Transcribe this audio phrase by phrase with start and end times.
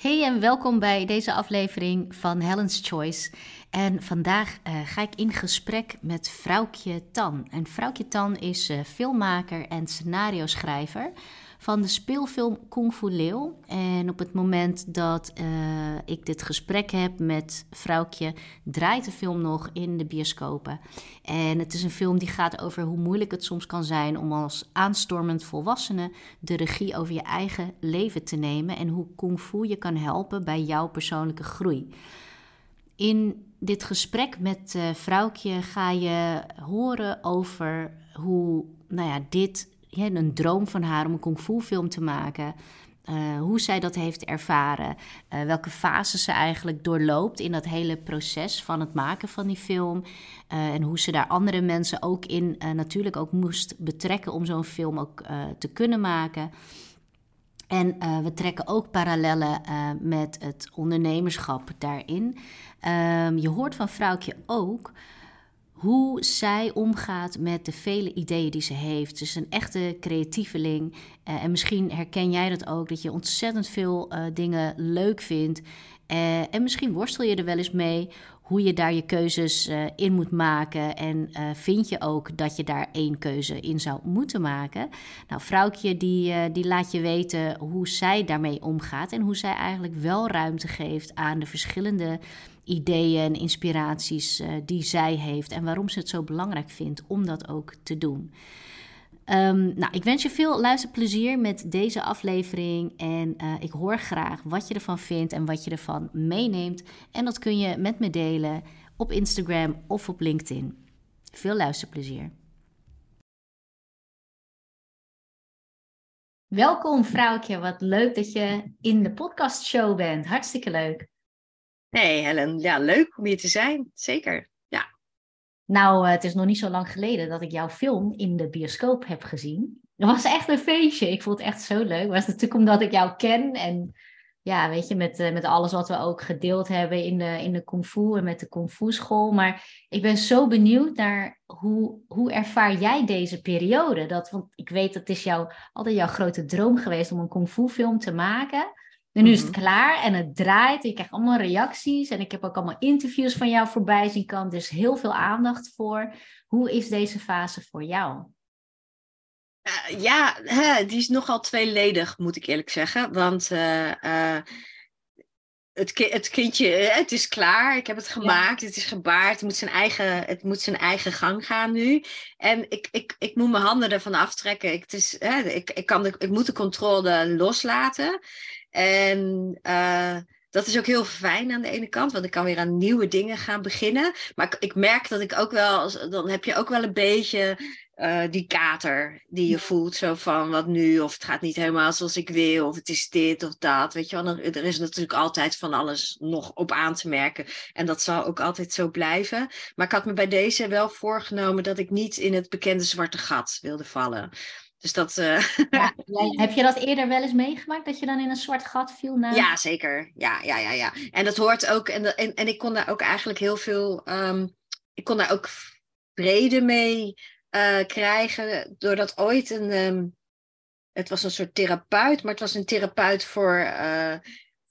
[0.00, 3.30] Hey en welkom bij deze aflevering van Helen's Choice.
[3.70, 7.46] En vandaag uh, ga ik in gesprek met Vrouwtje Tan.
[7.50, 11.12] En Vrouwtje Tan is uh, filmmaker en scenario-schrijver
[11.60, 13.58] van de speelfilm Kung Fu Leeuw.
[13.66, 15.44] En op het moment dat uh,
[16.04, 20.80] ik dit gesprek heb met Vrouwtje, draait de film nog in de bioscopen.
[21.22, 24.32] En het is een film die gaat over hoe moeilijk het soms kan zijn om
[24.32, 29.66] als aanstormend volwassene de regie over je eigen leven te nemen en hoe Kung Fu
[29.66, 31.88] je kan helpen bij jouw persoonlijke groei.
[32.96, 40.34] In dit gesprek met uh, Vrouwtje ga je horen over hoe nou ja, dit een
[40.34, 42.54] droom van haar om een kung fu film te maken.
[43.10, 44.96] Uh, hoe zij dat heeft ervaren.
[45.34, 49.56] Uh, welke fases ze eigenlijk doorloopt in dat hele proces van het maken van die
[49.56, 50.02] film.
[50.52, 54.64] Uh, en hoe ze daar andere mensen ook in natuurlijk ook moest betrekken om zo'n
[54.64, 55.22] film ook
[55.58, 56.50] te kunnen maken.
[57.66, 59.60] En we trekken ook parallellen
[60.00, 62.38] met het ondernemerschap daarin.
[62.80, 64.92] Ehm, je hoort van Vrouwtje ook
[65.80, 69.18] hoe zij omgaat met de vele ideeën die ze heeft.
[69.18, 70.94] Ze is een echte creatieveling.
[71.28, 75.60] Uh, en misschien herken jij dat ook, dat je ontzettend veel uh, dingen leuk vindt.
[75.60, 78.08] Uh, en misschien worstel je er wel eens mee
[78.40, 80.96] hoe je daar je keuzes in moet maken.
[80.96, 84.88] En vind je ook dat je daar één keuze in zou moeten maken?
[85.28, 89.12] Nou, vrouwtje die, die laat je weten hoe zij daarmee omgaat.
[89.12, 92.20] En hoe zij eigenlijk wel ruimte geeft aan de verschillende
[92.70, 97.26] ideeën en inspiraties uh, die zij heeft en waarom ze het zo belangrijk vindt om
[97.26, 98.32] dat ook te doen.
[99.26, 104.42] Um, nou, ik wens je veel luisterplezier met deze aflevering en uh, ik hoor graag
[104.42, 106.82] wat je ervan vindt en wat je ervan meeneemt.
[107.12, 108.62] En dat kun je met me delen
[108.96, 110.86] op Instagram of op LinkedIn.
[111.32, 112.30] Veel luisterplezier.
[116.46, 120.26] Welkom vrouwtje, wat leuk dat je in de podcastshow bent.
[120.26, 121.08] Hartstikke leuk.
[121.90, 123.90] Nee, Helen, ja, leuk om hier te zijn.
[123.94, 124.86] Zeker, ja.
[125.64, 128.48] Nou, uh, het is nog niet zo lang geleden dat ik jouw film in de
[128.48, 129.80] bioscoop heb gezien.
[129.96, 131.10] Het was echt een feestje.
[131.10, 132.00] Ik vond het echt zo leuk.
[132.00, 133.94] Het was natuurlijk omdat ik jou ken en
[134.42, 137.52] ja, weet je, met, uh, met alles wat we ook gedeeld hebben in de, in
[137.52, 139.32] de kung fu en met de kung fu school.
[139.32, 144.06] Maar ik ben zo benieuwd naar hoe, hoe ervaar jij deze periode?
[144.06, 147.28] Dat, want ik weet dat het is jou, altijd jouw grote droom geweest om een
[147.28, 148.72] kung fu film te maken.
[149.12, 149.60] En nu is het mhm.
[149.60, 150.84] klaar en het draait.
[150.84, 152.08] Ik krijg allemaal reacties.
[152.08, 154.50] En ik heb ook allemaal interviews van jou voorbij zien komen.
[154.50, 156.14] Dus heel veel aandacht voor.
[156.46, 158.24] Hoe is deze fase voor jou?
[159.62, 163.12] Uh, ja, hè, die is nogal tweeledig, moet ik eerlijk zeggen.
[163.12, 164.38] Want uh, uh,
[165.72, 167.76] het, het, kindje, het is klaar.
[167.76, 168.60] Ik heb het gemaakt.
[168.60, 169.32] Het is gebaard.
[169.32, 172.04] Het moet zijn eigen, het moet zijn eigen gang gaan nu.
[172.36, 174.72] En ik, ik, ik moet mijn handen ervan aftrekken.
[174.72, 178.20] Ik, het is, hè, ik, ik, kan de, ik moet de controle loslaten.
[178.70, 180.16] En uh,
[180.50, 183.08] dat is ook heel fijn aan de ene kant, want ik kan weer aan nieuwe
[183.08, 184.12] dingen gaan beginnen.
[184.34, 187.58] Maar ik, ik merk dat ik ook wel, dan heb je ook wel een beetje
[187.96, 189.94] uh, die kater die je voelt.
[189.94, 193.08] Zo van wat nu, of het gaat niet helemaal zoals ik wil, of het is
[193.08, 193.94] dit of dat.
[193.94, 197.46] Weet je wel, er is natuurlijk altijd van alles nog op aan te merken.
[197.72, 199.48] En dat zal ook altijd zo blijven.
[199.74, 203.18] Maar ik had me bij deze wel voorgenomen dat ik niet in het bekende zwarte
[203.18, 204.30] gat wilde vallen.
[204.80, 205.16] Dus dat.
[205.16, 205.56] Uh...
[205.70, 205.94] Ja,
[206.42, 207.84] heb je dat eerder wel eens meegemaakt?
[207.84, 209.16] Dat je dan in een zwart gat viel?
[209.16, 209.34] Na...
[209.34, 210.12] Ja, zeker.
[210.14, 210.92] Ja, ja, ja, ja.
[211.10, 211.88] En dat hoort ook.
[211.88, 214.02] En, en, en ik kon daar ook eigenlijk heel veel.
[214.04, 214.56] Um,
[214.94, 215.48] ik kon daar ook
[216.14, 217.14] vrede mee
[217.50, 218.74] uh, krijgen.
[218.78, 219.72] Doordat ooit een.
[219.72, 220.16] Um,
[220.92, 223.58] het was een soort therapeut, maar het was een therapeut voor.
[223.58, 224.14] Uh,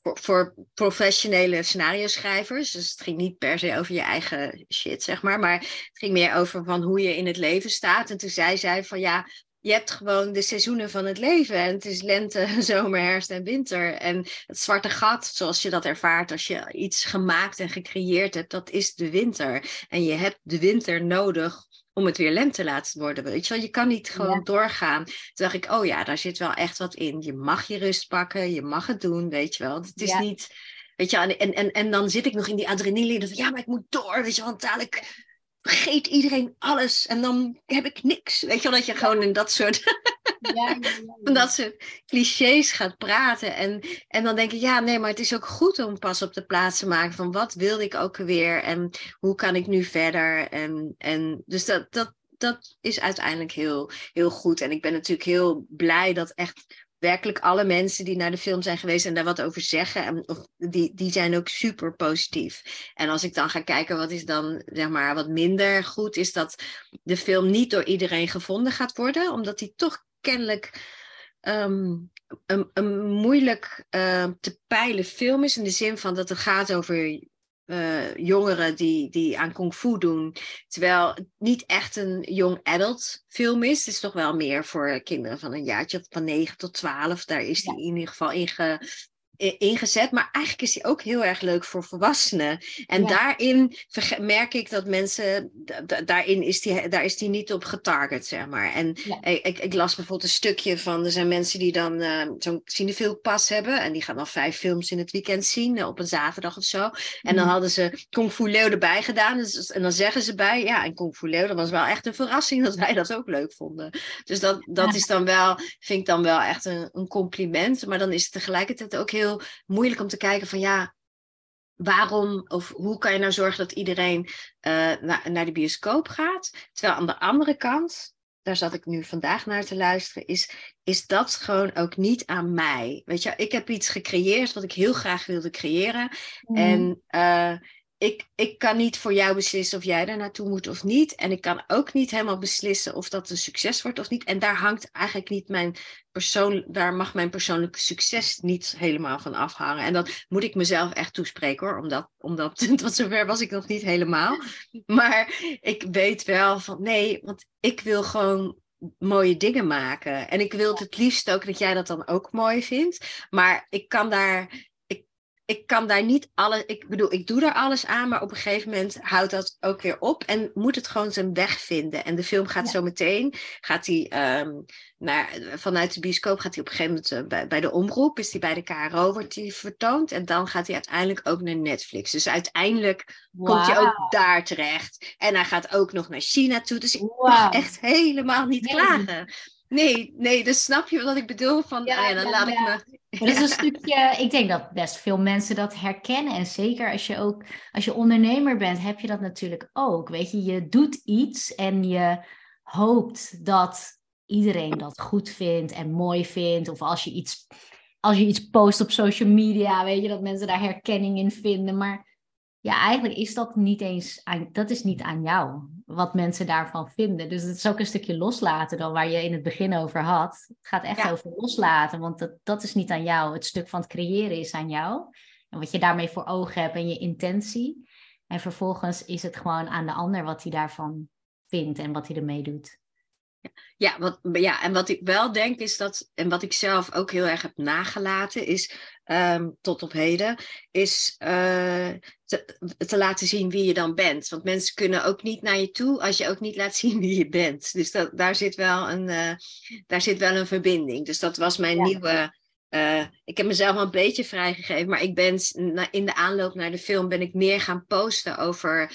[0.01, 2.71] voor, voor, professionele scenario schrijvers.
[2.71, 5.39] Dus het ging niet per se over je eigen shit, zeg maar.
[5.39, 8.09] Maar het ging meer over van hoe je in het leven staat.
[8.09, 9.25] En toen zei zij van ja,
[9.61, 11.55] je hebt gewoon de seizoenen van het leven.
[11.55, 13.93] En het is lente, zomer, herfst en winter.
[13.93, 18.51] En het zwarte gat, zoals je dat ervaart als je iets gemaakt en gecreëerd hebt,
[18.51, 19.85] dat is de winter.
[19.89, 23.23] En je hebt de winter nodig om het weer lente te laten worden.
[23.23, 23.63] Weet je, wel?
[23.63, 25.03] je kan niet gewoon doorgaan.
[25.03, 27.21] Toen dacht ik, oh ja, daar zit wel echt wat in.
[27.21, 29.75] Je mag je rust pakken, je mag het doen, weet je wel.
[29.75, 30.67] Het is niet...
[30.95, 33.27] Weet je, en, en, en dan zit ik nog in die adrenaline.
[33.27, 34.23] Van, ja, maar ik moet door.
[34.23, 35.27] Weet je, want dadelijk
[35.61, 38.41] vergeet iedereen alles en dan heb ik niks.
[38.41, 39.83] Weet je wel, dat je gewoon in dat soort,
[40.39, 40.77] ja, ja,
[41.23, 43.55] ja, dat soort clichés gaat praten.
[43.55, 46.33] En, en dan denk ik, ja, nee, maar het is ook goed om pas op
[46.33, 48.89] de plaats te maken van wat wil ik ook weer en
[49.19, 50.47] hoe kan ik nu verder.
[50.47, 54.61] En, en dus dat, dat, dat is uiteindelijk heel, heel goed.
[54.61, 58.61] En ik ben natuurlijk heel blij dat echt werkelijk alle mensen die naar de film
[58.61, 62.63] zijn geweest en daar wat over zeggen, en, of, die, die zijn ook super positief.
[62.93, 66.33] En als ik dan ga kijken wat is dan zeg maar wat minder goed, is
[66.33, 66.63] dat
[67.03, 70.97] de film niet door iedereen gevonden gaat worden, omdat die toch kennelijk
[71.41, 72.11] um,
[72.45, 75.57] een, een moeilijk uh, te peilen film is.
[75.57, 77.19] In de zin van dat het gaat over
[77.69, 80.35] uh, jongeren die, die aan kung fu doen.
[80.67, 83.77] Terwijl het niet echt een young adult film is.
[83.77, 87.25] Het is toch wel meer voor kinderen van een jaartje van 9 tot 12.
[87.25, 88.79] Daar is die in ieder geval in ge,
[89.39, 90.11] ingezet.
[90.11, 92.59] Maar eigenlijk is die ook heel erg leuk voor volwassenen.
[92.85, 93.75] En daarin
[94.19, 95.51] merk ik dat mensen,
[96.05, 98.73] daarin is die, daar is die niet op getarget, zeg maar.
[98.73, 102.61] En ik, ik, las bijvoorbeeld een stukje van, er zijn mensen die dan uh, zo'n
[102.65, 103.81] cinefilmpas hebben.
[103.81, 106.63] En die gaan dan vijf films in het weekend zien, uh, op een zaterdag of
[106.63, 106.83] zo.
[107.21, 107.47] En dan mhm.
[107.47, 109.37] hadden ze Kung Fu Leeuw erbij gedaan.
[109.37, 112.05] Dus, en dan zeggen ze bij, ja, en Kung Fu Leeuw, dat was wel echt
[112.05, 113.99] een verrassing dat wij dat ook leuk vonden.
[114.23, 117.85] Dus dat, dat is dan wel, vind ik dan wel echt een, een compliment.
[117.85, 119.28] Maar dan is het tegelijkertijd ook heel
[119.65, 120.95] moeilijk om te kijken van ja,
[121.75, 124.29] waarom of hoe kan je nou zorgen dat iedereen
[124.67, 126.69] uh, naar de bioscoop gaat?
[126.73, 130.51] Terwijl aan de andere kant, daar zat ik nu vandaag naar te luisteren, is,
[130.83, 133.01] is dat gewoon ook niet aan mij.
[133.05, 136.09] Weet je, ik heb iets gecreëerd wat ik heel graag wilde creëren.
[136.41, 136.55] Mm.
[136.55, 137.57] En uh,
[137.99, 141.15] ik, ik kan niet voor jou beslissen of jij daar naartoe moet of niet.
[141.15, 144.23] En ik kan ook niet helemaal beslissen of dat een succes wordt of niet.
[144.23, 145.75] En daar hangt eigenlijk niet mijn
[146.11, 149.83] persoon, daar mag mijn persoonlijke succes niet helemaal van afhangen.
[149.83, 153.67] En dat moet ik mezelf echt toespreken hoor, omdat, omdat tot zover was ik nog
[153.67, 154.37] niet helemaal.
[154.85, 158.57] Maar ik weet wel van nee, want ik wil gewoon
[158.97, 160.29] mooie dingen maken.
[160.29, 163.25] En ik wil het liefst ook dat jij dat dan ook mooi vindt.
[163.29, 164.68] Maar ik kan daar
[165.49, 166.63] ik kan daar niet alles.
[166.65, 169.81] Ik bedoel, ik doe daar alles aan, maar op een gegeven moment houdt dat ook
[169.81, 172.05] weer op en moet het gewoon zijn weg vinden.
[172.05, 174.65] En de film gaat zo meteen, gaat hij um,
[174.97, 178.19] naar, vanuit de bioscoop, gaat hij op een gegeven moment uh, bij, bij, de omroep,
[178.19, 180.11] is hij bij de KRO, wordt hij vertoond.
[180.11, 182.11] En dan gaat hij uiteindelijk ook naar Netflix.
[182.11, 185.15] Dus uiteindelijk komt hij ook daar terecht.
[185.17, 186.77] En hij gaat ook nog naar China toe.
[186.77, 187.27] Dus ik wow.
[187.27, 189.33] mag echt helemaal niet klagen.
[189.69, 191.61] Nee, nee, dus snap je wat ik bedoel?
[191.61, 194.71] Van, ja, ah ja dan laat ik me dat is een stukje, ik denk dat
[194.71, 196.33] best veel mensen dat herkennen.
[196.33, 200.09] En zeker als je ook, als je ondernemer bent, heb je dat natuurlijk ook.
[200.09, 202.25] Weet je, je doet iets en je
[202.63, 206.69] hoopt dat iedereen dat goed vindt en mooi vindt.
[206.69, 207.47] Of als je iets,
[207.99, 211.77] als je iets post op social media, weet je, dat mensen daar herkenning in vinden.
[211.77, 212.08] Maar
[212.61, 216.89] ja, eigenlijk is dat niet eens aan, dat is niet aan jou, wat mensen daarvan
[216.89, 217.29] vinden.
[217.29, 220.45] Dus het is ook een stukje loslaten dan waar je in het begin over had.
[220.47, 223.33] Het gaat echt over loslaten, want dat, dat is niet aan jou.
[223.33, 225.01] Het stuk van het creëren is aan jou.
[225.49, 227.89] En wat je daarmee voor ogen hebt en je intentie.
[228.27, 231.09] En vervolgens is het gewoon aan de ander wat hij daarvan
[231.47, 232.79] vindt en wat hij ermee doet.
[233.77, 237.11] Ja, wat, ja, en wat ik wel denk is dat, en wat ik zelf ook
[237.11, 238.75] heel erg heb nagelaten, is
[239.05, 240.37] um, tot op heden,
[240.71, 241.89] is uh,
[242.25, 244.27] te, te, laten zien wie je dan bent.
[244.29, 247.17] Want mensen kunnen ook niet naar je toe als je ook niet laat zien wie
[247.17, 247.73] je bent.
[247.73, 249.33] Dus dat, daar, zit wel een, uh,
[249.87, 251.05] daar zit wel een verbinding.
[251.05, 252.38] Dus dat was mijn nieuwe
[252.69, 255.39] uh, ik heb mezelf wel een beetje vrijgegeven, maar ik ben
[255.91, 258.91] in de aanloop naar de film ben ik meer gaan posten over,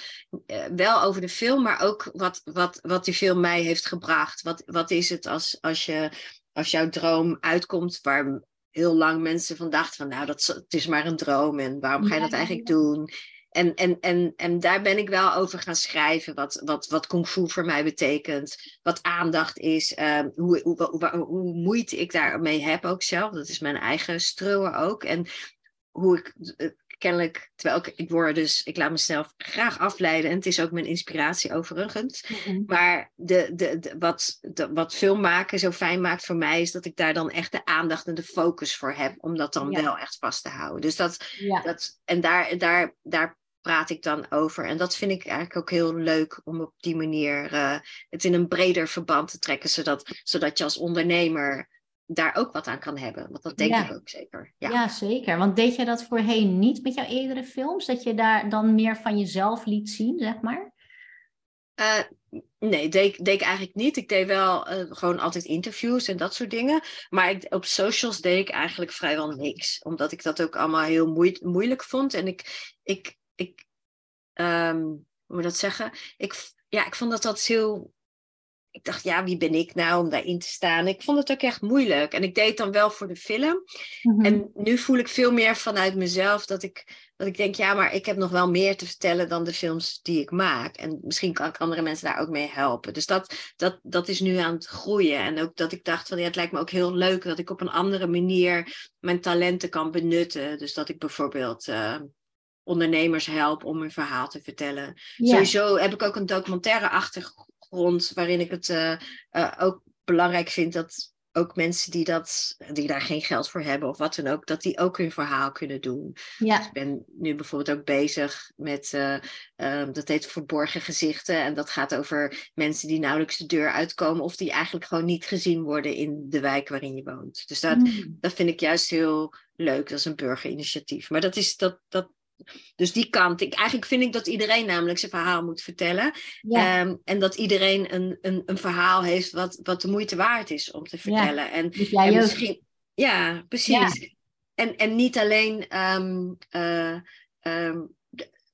[0.46, 4.42] uh, wel over de film, maar ook wat, wat, wat die film mij heeft gebracht.
[4.42, 6.10] Wat, wat is het als, als, je,
[6.52, 10.86] als jouw droom uitkomt waar heel lang mensen van dachten van nou, dat, het is
[10.86, 13.08] maar een droom en waarom ga je dat eigenlijk doen?
[13.54, 17.26] En, en, en, en daar ben ik wel over gaan schrijven, wat, wat, wat kung
[17.26, 22.62] fu voor mij betekent, wat aandacht is, um, hoe, hoe, hoe, hoe, moeite ik daarmee
[22.62, 23.32] heb ook zelf.
[23.32, 25.04] Dat is mijn eigen streuwen ook.
[25.04, 25.26] En
[25.90, 30.36] hoe ik uh, kennelijk, terwijl ik, ik word dus, ik laat mezelf graag afleiden en
[30.36, 32.26] het is ook mijn inspiratie overigens.
[32.67, 36.84] Maar de, de, de, wat, de, wat filmmaken zo fijn maakt voor mij is dat
[36.84, 39.98] ik daar dan echt de aandacht en de focus voor heb om dat dan wel
[39.98, 40.81] echt vast te houden.
[40.81, 41.62] Dus dat, ja.
[41.62, 44.66] dat en daar, daar, daar praat ik dan over.
[44.66, 47.78] En dat vind ik eigenlijk ook heel leuk om op die manier uh,
[48.10, 51.68] het in een breder verband te trekken, zodat, zodat je als ondernemer
[52.06, 53.30] daar ook wat aan kan hebben.
[53.30, 53.84] Want dat denk ja.
[53.84, 54.54] ik ook zeker.
[54.58, 54.70] Ja.
[54.70, 54.88] ja.
[54.88, 55.38] zeker.
[55.38, 57.86] Want deed je dat voorheen niet met jouw eerdere films?
[57.86, 60.72] Dat je daar dan meer van jezelf liet zien, zeg maar?
[61.80, 62.00] Uh,
[62.58, 63.96] nee, deed, deed ik eigenlijk niet.
[63.96, 66.82] Ik deed wel uh, gewoon altijd interviews en dat soort dingen.
[67.08, 69.82] Maar ik, op socials deed ik eigenlijk vrijwel niks.
[69.82, 72.14] Omdat ik dat ook allemaal heel moe moeilijk vond.
[72.14, 73.67] En ik, ik, ik
[74.34, 75.93] um, hoe moet dat zeggen?
[76.17, 77.93] Ik, ja, ik vond dat dat heel.
[78.70, 80.86] Ik dacht, ja, wie ben ik nou om daarin te staan?
[80.86, 82.12] Ik vond het ook echt moeilijk.
[82.12, 83.64] En ik deed dan wel voor de film.
[84.03, 84.24] Mm-hmm.
[84.24, 87.94] En nu voel ik veel meer vanuit mezelf dat ik, dat ik denk, ja, maar
[87.94, 90.76] ik heb nog wel meer te vertellen dan de films die ik maak.
[90.76, 92.94] En misschien kan ik andere mensen daar ook mee helpen.
[92.94, 95.19] Dus dat, dat, dat is nu aan het groeien.
[95.19, 97.50] En ook dat ik dacht van, ja, het lijkt me ook heel leuk dat ik
[97.50, 100.58] op een andere manier mijn talenten kan benutten.
[100.58, 101.67] Dus dat ik bijvoorbeeld.
[101.67, 101.96] Uh,
[102.64, 104.94] ondernemers help om hun verhaal te vertellen.
[105.16, 108.98] Sowieso heb ik ook een documentaire achtergrond waarin ik het uh,
[109.32, 113.88] uh, ook belangrijk vind dat ook mensen die, dat, die daar geen geld voor hebben
[113.88, 116.16] of wat dan ook, dat die ook hun verhaal kunnen doen.
[116.38, 116.56] Ja.
[116.56, 119.18] Dus ik ben nu bijvoorbeeld ook bezig met, uh,
[119.56, 121.42] um, dat heet Verborgen Gezichten.
[121.42, 125.24] En dat gaat over mensen die nauwelijks de deur uitkomen of die eigenlijk gewoon niet
[125.24, 127.48] gezien worden in de wijk waarin je woont.
[127.48, 128.16] Dus dat, mm.
[128.20, 129.88] dat vind ik juist heel leuk.
[129.88, 131.10] Dat is een burgerinitiatief.
[131.10, 132.08] Maar dat is, dat, dat,
[132.76, 133.41] dus die kant.
[133.41, 136.12] Ik, eigenlijk vind ik dat iedereen namelijk zijn verhaal moet vertellen.
[136.48, 140.70] Ehm, en dat iedereen een, een, een verhaal heeft wat, wat de moeite waard is
[140.70, 141.53] om te vertellen.
[141.53, 142.60] En, dus en misschien,
[142.94, 144.12] ja, precies.
[144.55, 145.79] En, en niet alleen.
[145.79, 146.96] Um, uh,
[147.43, 147.94] um,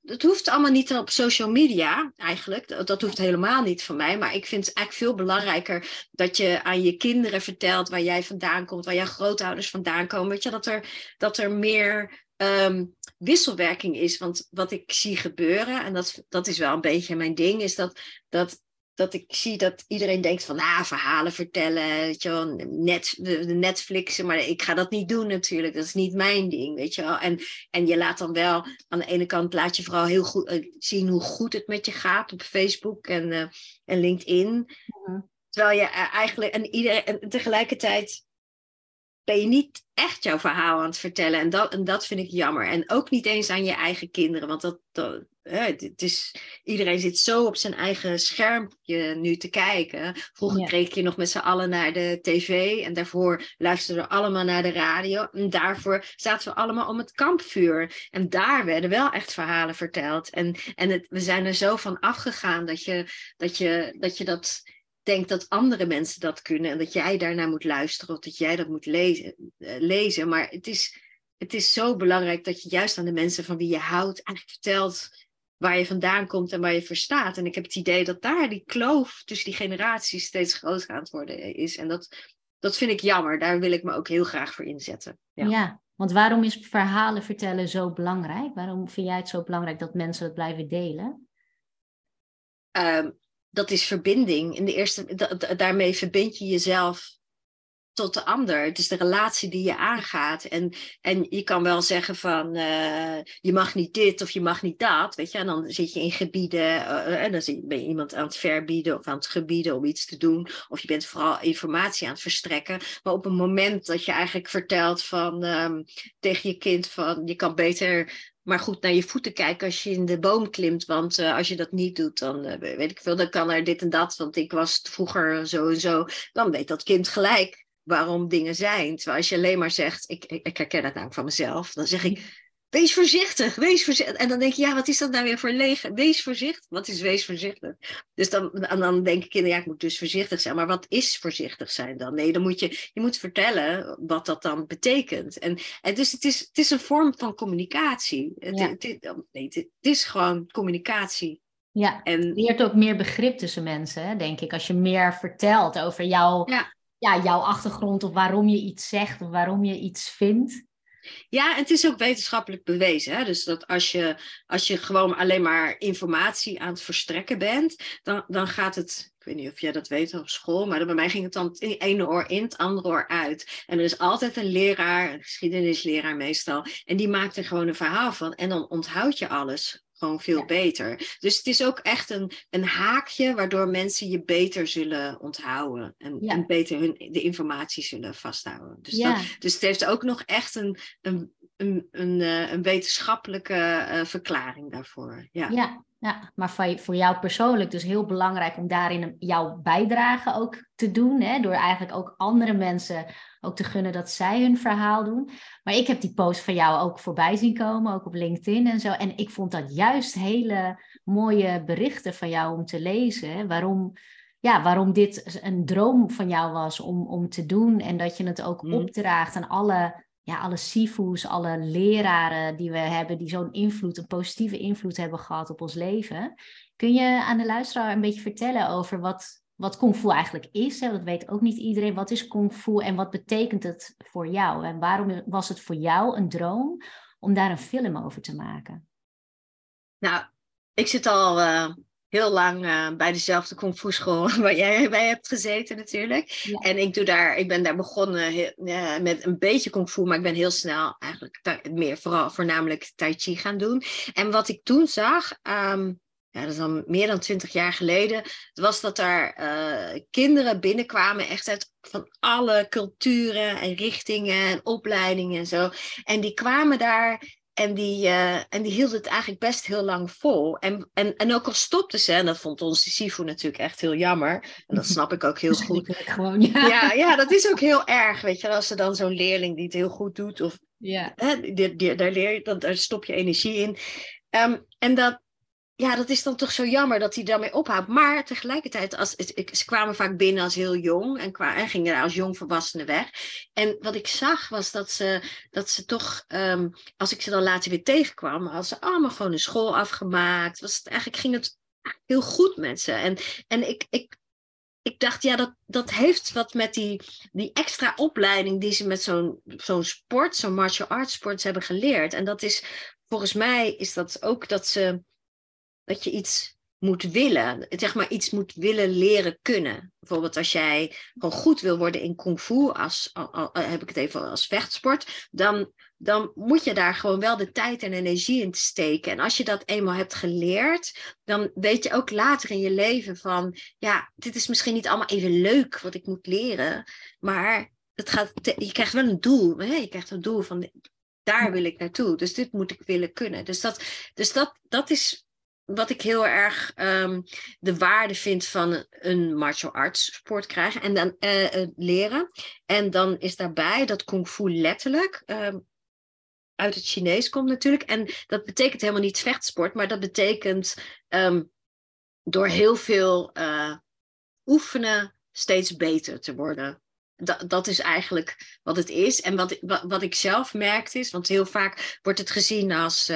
[0.03, 2.67] het hoeft allemaal niet op social media, eigenlijk.
[2.67, 4.17] Dat, dat, hoeft helemaal niet van mij.
[4.17, 8.23] Maar ik vind het eigenlijk veel belangrijker dat je aan je kinderen vertelt waar jij
[8.23, 10.29] vandaan komt, waar jouw grootouders vandaan komen.
[10.29, 14.17] Weet je, dat er, dat er meer um, wisselwerking is.
[14.17, 17.75] Want wat ik zie gebeuren, en dat, dat is wel een beetje mijn ding, is
[17.75, 18.61] dat, dat,
[18.93, 23.15] dat ik zie dat iedereen denkt van, ah, verhalen vertellen, weet je wel, net,
[23.47, 27.01] Netflixen, maar ik ga dat niet doen natuurlijk, dat is niet mijn ding, weet je
[27.01, 27.17] wel.
[27.17, 30.51] En, en je laat dan wel, aan de ene kant laat je vooral heel goed
[30.51, 33.45] uh, zien hoe goed het met je gaat op Facebook en, uh,
[33.85, 34.69] en LinkedIn.
[34.85, 35.19] Mhm.
[35.49, 38.25] Terwijl je uh, eigenlijk, en, iedereen, en tegelijkertijd
[39.23, 41.39] ben je niet echt jouw verhaal aan het vertellen.
[41.39, 42.67] En dat, en dat vind ik jammer.
[42.67, 44.47] En ook niet eens aan je eigen kinderen.
[44.47, 50.15] Want dat, dat het is, iedereen zit zo op zijn eigen schermpje nu te kijken.
[50.33, 50.65] Vroeger ja.
[50.65, 52.77] kreeg je nog met z'n allen naar de tv.
[52.83, 55.27] En daarvoor luisterden we allemaal naar de radio.
[55.31, 58.07] En daarvoor zaten we allemaal om het kampvuur.
[58.09, 60.29] En daar werden wel echt verhalen verteld.
[60.29, 63.05] En, en het, we zijn er zo van afgegaan dat je
[63.37, 64.61] dat, je, dat, je dat
[65.03, 68.55] denkt dat andere mensen dat kunnen en dat jij daarnaar moet luisteren of dat jij
[68.55, 69.35] dat moet lezen.
[69.57, 70.29] Eh, lezen.
[70.29, 70.99] Maar het is,
[71.37, 74.49] het is zo belangrijk dat je juist aan de mensen van wie je houdt eigenlijk
[74.49, 75.09] vertelt
[75.57, 77.37] waar je vandaan komt en waar je voor staat.
[77.37, 80.99] En ik heb het idee dat daar die kloof tussen die generaties steeds groter aan
[80.99, 81.77] het worden is.
[81.77, 83.39] En dat, dat vind ik jammer.
[83.39, 85.17] Daar wil ik me ook heel graag voor inzetten.
[85.33, 85.45] Ja.
[85.45, 85.81] ja.
[85.95, 88.55] Want waarom is verhalen vertellen zo belangrijk?
[88.55, 91.27] Waarom vind jij het zo belangrijk dat mensen het blijven delen?
[92.71, 93.19] Um,
[93.51, 94.57] dat is verbinding.
[94.57, 95.05] In de eerste,
[95.57, 97.19] daarmee verbind je jezelf
[97.93, 98.63] tot de ander.
[98.63, 100.43] Het is de relatie die je aangaat.
[100.43, 104.61] En, en je kan wel zeggen van uh, je mag niet dit of je mag
[104.61, 105.15] niet dat.
[105.15, 108.25] Weet je, en dan zit je in gebieden uh, en dan ben je iemand aan
[108.25, 110.47] het verbieden of aan het gebieden om iets te doen.
[110.67, 112.79] Of je bent vooral informatie aan het verstrekken.
[113.03, 115.83] Maar op een moment dat je eigenlijk vertelt van um,
[116.19, 119.89] tegen je kind van je kan beter maar goed naar je voeten kijken als je
[119.89, 120.85] in de boom klimt.
[120.85, 123.63] Want uh, als je dat niet doet, dan uh, weet ik veel, dan kan er
[123.63, 124.15] dit en dat.
[124.15, 126.05] Want ik was vroeger zo en zo.
[126.31, 128.95] Dan weet dat kind gelijk waarom dingen zijn.
[128.95, 131.73] Terwijl als je alleen maar zegt, ik, ik, ik herken dat nou van mezelf.
[131.73, 134.15] Dan zeg ik, wees voorzichtig, wees voorzichtig.
[134.15, 135.81] En dan denk je, ja, wat is dat nou weer voor leeg?
[135.81, 136.65] Wees voorzichtig.
[136.69, 137.75] Wat is wees voorzichtig?
[138.13, 140.55] Dus dan, en dan denken kinderen, ja, ik moet dus voorzichtig zijn.
[140.55, 142.13] Maar wat is voorzichtig zijn dan?
[142.13, 145.39] Nee, dan moet je, je moet vertellen wat dat dan betekent.
[145.39, 148.33] En, en dus het is, het is een vorm van communicatie.
[148.39, 148.69] Het, ja.
[148.69, 151.41] het, het, nee, het, is gewoon communicatie.
[151.71, 154.53] Ja, en, je leert ook meer begrip tussen mensen, denk ik.
[154.53, 156.73] Als je meer vertelt over jouw, ja.
[156.97, 160.65] Ja, jouw achtergrond of waarom je iets zegt of waarom je iets vindt.
[161.29, 163.17] Ja, het is ook wetenschappelijk bewezen.
[163.17, 163.23] Hè?
[163.23, 164.15] Dus dat als je,
[164.45, 169.09] als je gewoon alleen maar informatie aan het verstrekken bent, dan, dan gaat het.
[169.17, 171.45] Ik weet niet of jij dat weet op school, maar bij mij ging het dan
[171.45, 173.63] het ene oor in, het andere oor uit.
[173.65, 177.75] En er is altijd een leraar, een geschiedenisleraar meestal, en die maakt er gewoon een
[177.75, 178.33] verhaal van.
[178.33, 181.15] En dan onthoud je alles gewoon veel beter.
[181.19, 186.19] Dus het is ook echt een, een haakje waardoor mensen je beter zullen onthouden en,
[186.19, 188.77] en beter hun, de informatie zullen vasthouden.
[188.81, 193.87] Dus, dat, dus het heeft ook nog echt een, een, een, een, eh, een wetenschappelijke
[193.91, 195.27] uh, verklaring daarvoor.
[195.31, 195.49] Ja.
[195.49, 195.83] ja.
[196.01, 201.21] Ja, maar voor jou persoonlijk dus heel belangrijk om daarin jouw bijdrage ook te doen.
[201.21, 201.39] Hè?
[201.39, 203.05] Door eigenlijk ook andere mensen
[203.41, 205.29] ook te gunnen dat zij hun verhaal doen.
[205.63, 208.79] Maar ik heb die post van jou ook voorbij zien komen, ook op LinkedIn en
[208.79, 208.91] zo.
[208.91, 213.37] En ik vond dat juist hele mooie berichten van jou om te lezen.
[213.37, 213.47] Hè?
[213.47, 213.93] Waarom,
[214.39, 217.79] ja, waarom dit een droom van jou was om, om te doen.
[217.79, 218.73] En dat je het ook mm.
[218.73, 224.07] opdraagt aan alle ja, alle sifu's, alle leraren die we hebben, die zo'n invloed, een
[224.07, 226.33] positieve invloed hebben gehad op ons leven.
[226.75, 230.79] Kun je aan de luisteraar een beetje vertellen over wat, wat kung fu eigenlijk is?
[230.79, 230.91] Hè?
[230.91, 231.93] Dat weet ook niet iedereen.
[231.93, 234.65] Wat is kung fu en wat betekent het voor jou?
[234.65, 236.81] En waarom was het voor jou een droom
[237.19, 238.87] om daar een film over te maken?
[239.97, 240.23] Nou,
[240.73, 241.69] ik zit al uh,
[242.11, 246.51] heel lang uh, bij dezelfde kung fu school waar jij bij hebt gezeten natuurlijk.
[246.59, 250.03] En ik, doe daar, ik ben daar begonnen heel, uh, met een beetje kung fu,
[250.03, 253.83] maar ik ben heel snel eigenlijk meer vooral voornamelijk tai chi gaan doen.
[254.13, 255.99] En wat ik toen zag, um,
[256.29, 261.27] ja, dat is al meer dan twintig jaar geleden, was dat er uh, kinderen binnenkwamen
[261.27, 265.69] echt uit van alle culturen en richtingen en opleidingen en zo.
[266.03, 267.23] En die kwamen daar
[267.61, 270.57] en die, uh, en die hielden het eigenlijk best heel lang vol.
[270.57, 273.95] En, en, en ook al stopten ze, en dat vond onze Sifu natuurlijk echt heel
[273.95, 274.63] jammer.
[274.67, 275.95] En dat snap ik ook heel goed.
[275.95, 276.67] Gewoon, ja.
[276.67, 276.93] ja.
[276.93, 278.49] Ja, dat is ook heel erg, weet je.
[278.49, 281.11] Als er dan zo'n leerling die het heel goed doet, of ja.
[281.15, 283.77] hè, die, die, daar, leer je, dan, daar stop je energie in.
[284.29, 285.21] Um, en dat,
[285.81, 287.87] ja, dat is dan toch zo jammer dat hij daarmee ophoudt.
[287.87, 289.15] Maar tegelijkertijd, als,
[289.51, 293.09] ze kwamen vaak binnen als heel jong en, kwa, en gingen als jong volwassenen weg.
[293.53, 297.43] En wat ik zag was dat ze, dat ze toch, um, als ik ze dan
[297.43, 300.59] later weer tegenkwam, als ze allemaal gewoon een school afgemaakt.
[300.59, 301.57] Was het, eigenlijk ging het
[302.05, 302.91] heel goed met ze.
[302.91, 304.17] En, en ik, ik,
[304.81, 309.01] ik dacht, ja, dat, dat heeft wat met die, die extra opleiding die ze met
[309.01, 312.13] zo'n zo'n sport, zo'n martial arts sport hebben geleerd.
[312.13, 312.63] En dat is,
[313.07, 315.01] volgens mij is dat ook dat ze
[315.83, 319.93] dat je iets moet willen, zeg maar iets moet willen leren kunnen.
[319.99, 323.97] Bijvoorbeeld als jij gewoon goed wil worden in kung fu, als, al, heb ik het
[323.97, 328.53] even als vechtsport, dan, dan moet je daar gewoon wel de tijd en energie in
[328.53, 329.11] steken.
[329.11, 333.17] En als je dat eenmaal hebt geleerd, dan weet je ook later in je leven
[333.17, 336.83] van, ja, dit is misschien niet allemaal even leuk wat ik moet leren,
[337.19, 339.57] maar het gaat, je krijgt wel een doel.
[339.57, 339.75] Hè?
[339.75, 340.71] Je krijgt een doel van,
[341.23, 342.17] daar wil ik naartoe.
[342.17, 343.45] Dus dit moet ik willen kunnen.
[343.45, 343.83] Dus dat,
[344.13, 345.25] dus dat, dat is
[345.65, 347.23] wat ik heel erg um,
[347.59, 352.31] de waarde vind van een martial arts sport krijgen en dan uh, leren.
[352.65, 355.67] En dan is daarbij dat kung fu letterlijk um,
[356.55, 357.83] uit het Chinees komt natuurlijk.
[357.83, 360.75] En dat betekent helemaal niet vechtsport, maar dat betekent
[361.09, 361.51] um,
[362.23, 363.75] door heel veel uh,
[364.45, 366.81] oefenen steeds beter te worden.
[367.15, 369.21] Dat, dat is eigenlijk wat het is.
[369.21, 373.11] En wat, wat, wat ik zelf merkte is, want heel vaak wordt het gezien als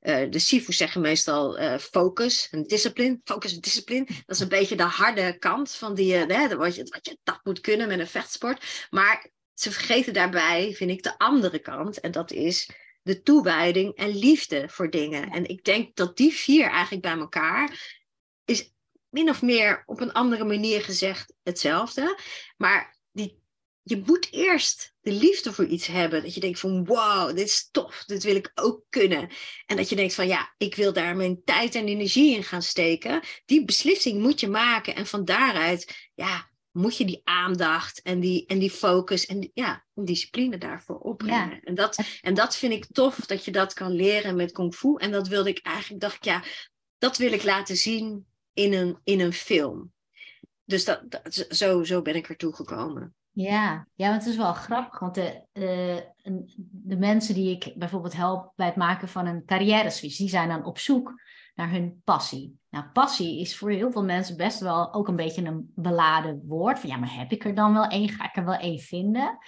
[0.00, 3.20] uh, de SIFU's zeggen meestal uh, focus en discipline.
[3.24, 4.04] Focus en discipline.
[4.04, 7.40] Dat is een beetje de harde kant van die, uh, wat, je, wat je dat
[7.42, 8.86] moet kunnen met een vechtsport.
[8.90, 12.00] Maar ze vergeten daarbij, vind ik, de andere kant.
[12.00, 12.70] En dat is
[13.02, 15.30] de toewijding en liefde voor dingen.
[15.30, 17.96] En ik denk dat die vier eigenlijk bij elkaar
[18.44, 18.72] is
[19.08, 22.18] min of meer op een andere manier gezegd hetzelfde.
[22.56, 23.46] Maar die
[23.88, 26.22] je moet eerst de liefde voor iets hebben.
[26.22, 29.28] Dat je denkt van wow, dit is tof, dit wil ik ook kunnen.
[29.66, 32.62] En dat je denkt van ja, ik wil daar mijn tijd en energie in gaan
[32.62, 33.20] steken.
[33.44, 34.94] Die beslissing moet je maken.
[34.94, 39.50] En van daaruit, ja, moet je die aandacht en die, en die focus en die,
[39.54, 41.60] ja, discipline daarvoor opbrengen.
[41.60, 44.94] En, dat, en dat vind ik tof, dat je dat kan leren met kung fu.
[44.96, 46.44] En dat wilde ik eigenlijk, dacht ik ja,
[46.98, 49.92] dat wil ik laten zien in een, in een film.
[50.64, 53.16] Dus dat, dat, zo, zo ben ik ertoe gekomen.
[53.40, 56.12] Ja, ja, want het is wel grappig, want de,
[56.60, 60.64] de mensen die ik bijvoorbeeld help bij het maken van een carrière die zijn dan
[60.64, 61.22] op zoek
[61.54, 62.58] naar hun passie.
[62.68, 66.78] Nou, passie is voor heel veel mensen best wel ook een beetje een beladen woord.
[66.78, 68.08] Van ja, maar heb ik er dan wel één?
[68.08, 69.38] Ga ik er wel één vinden?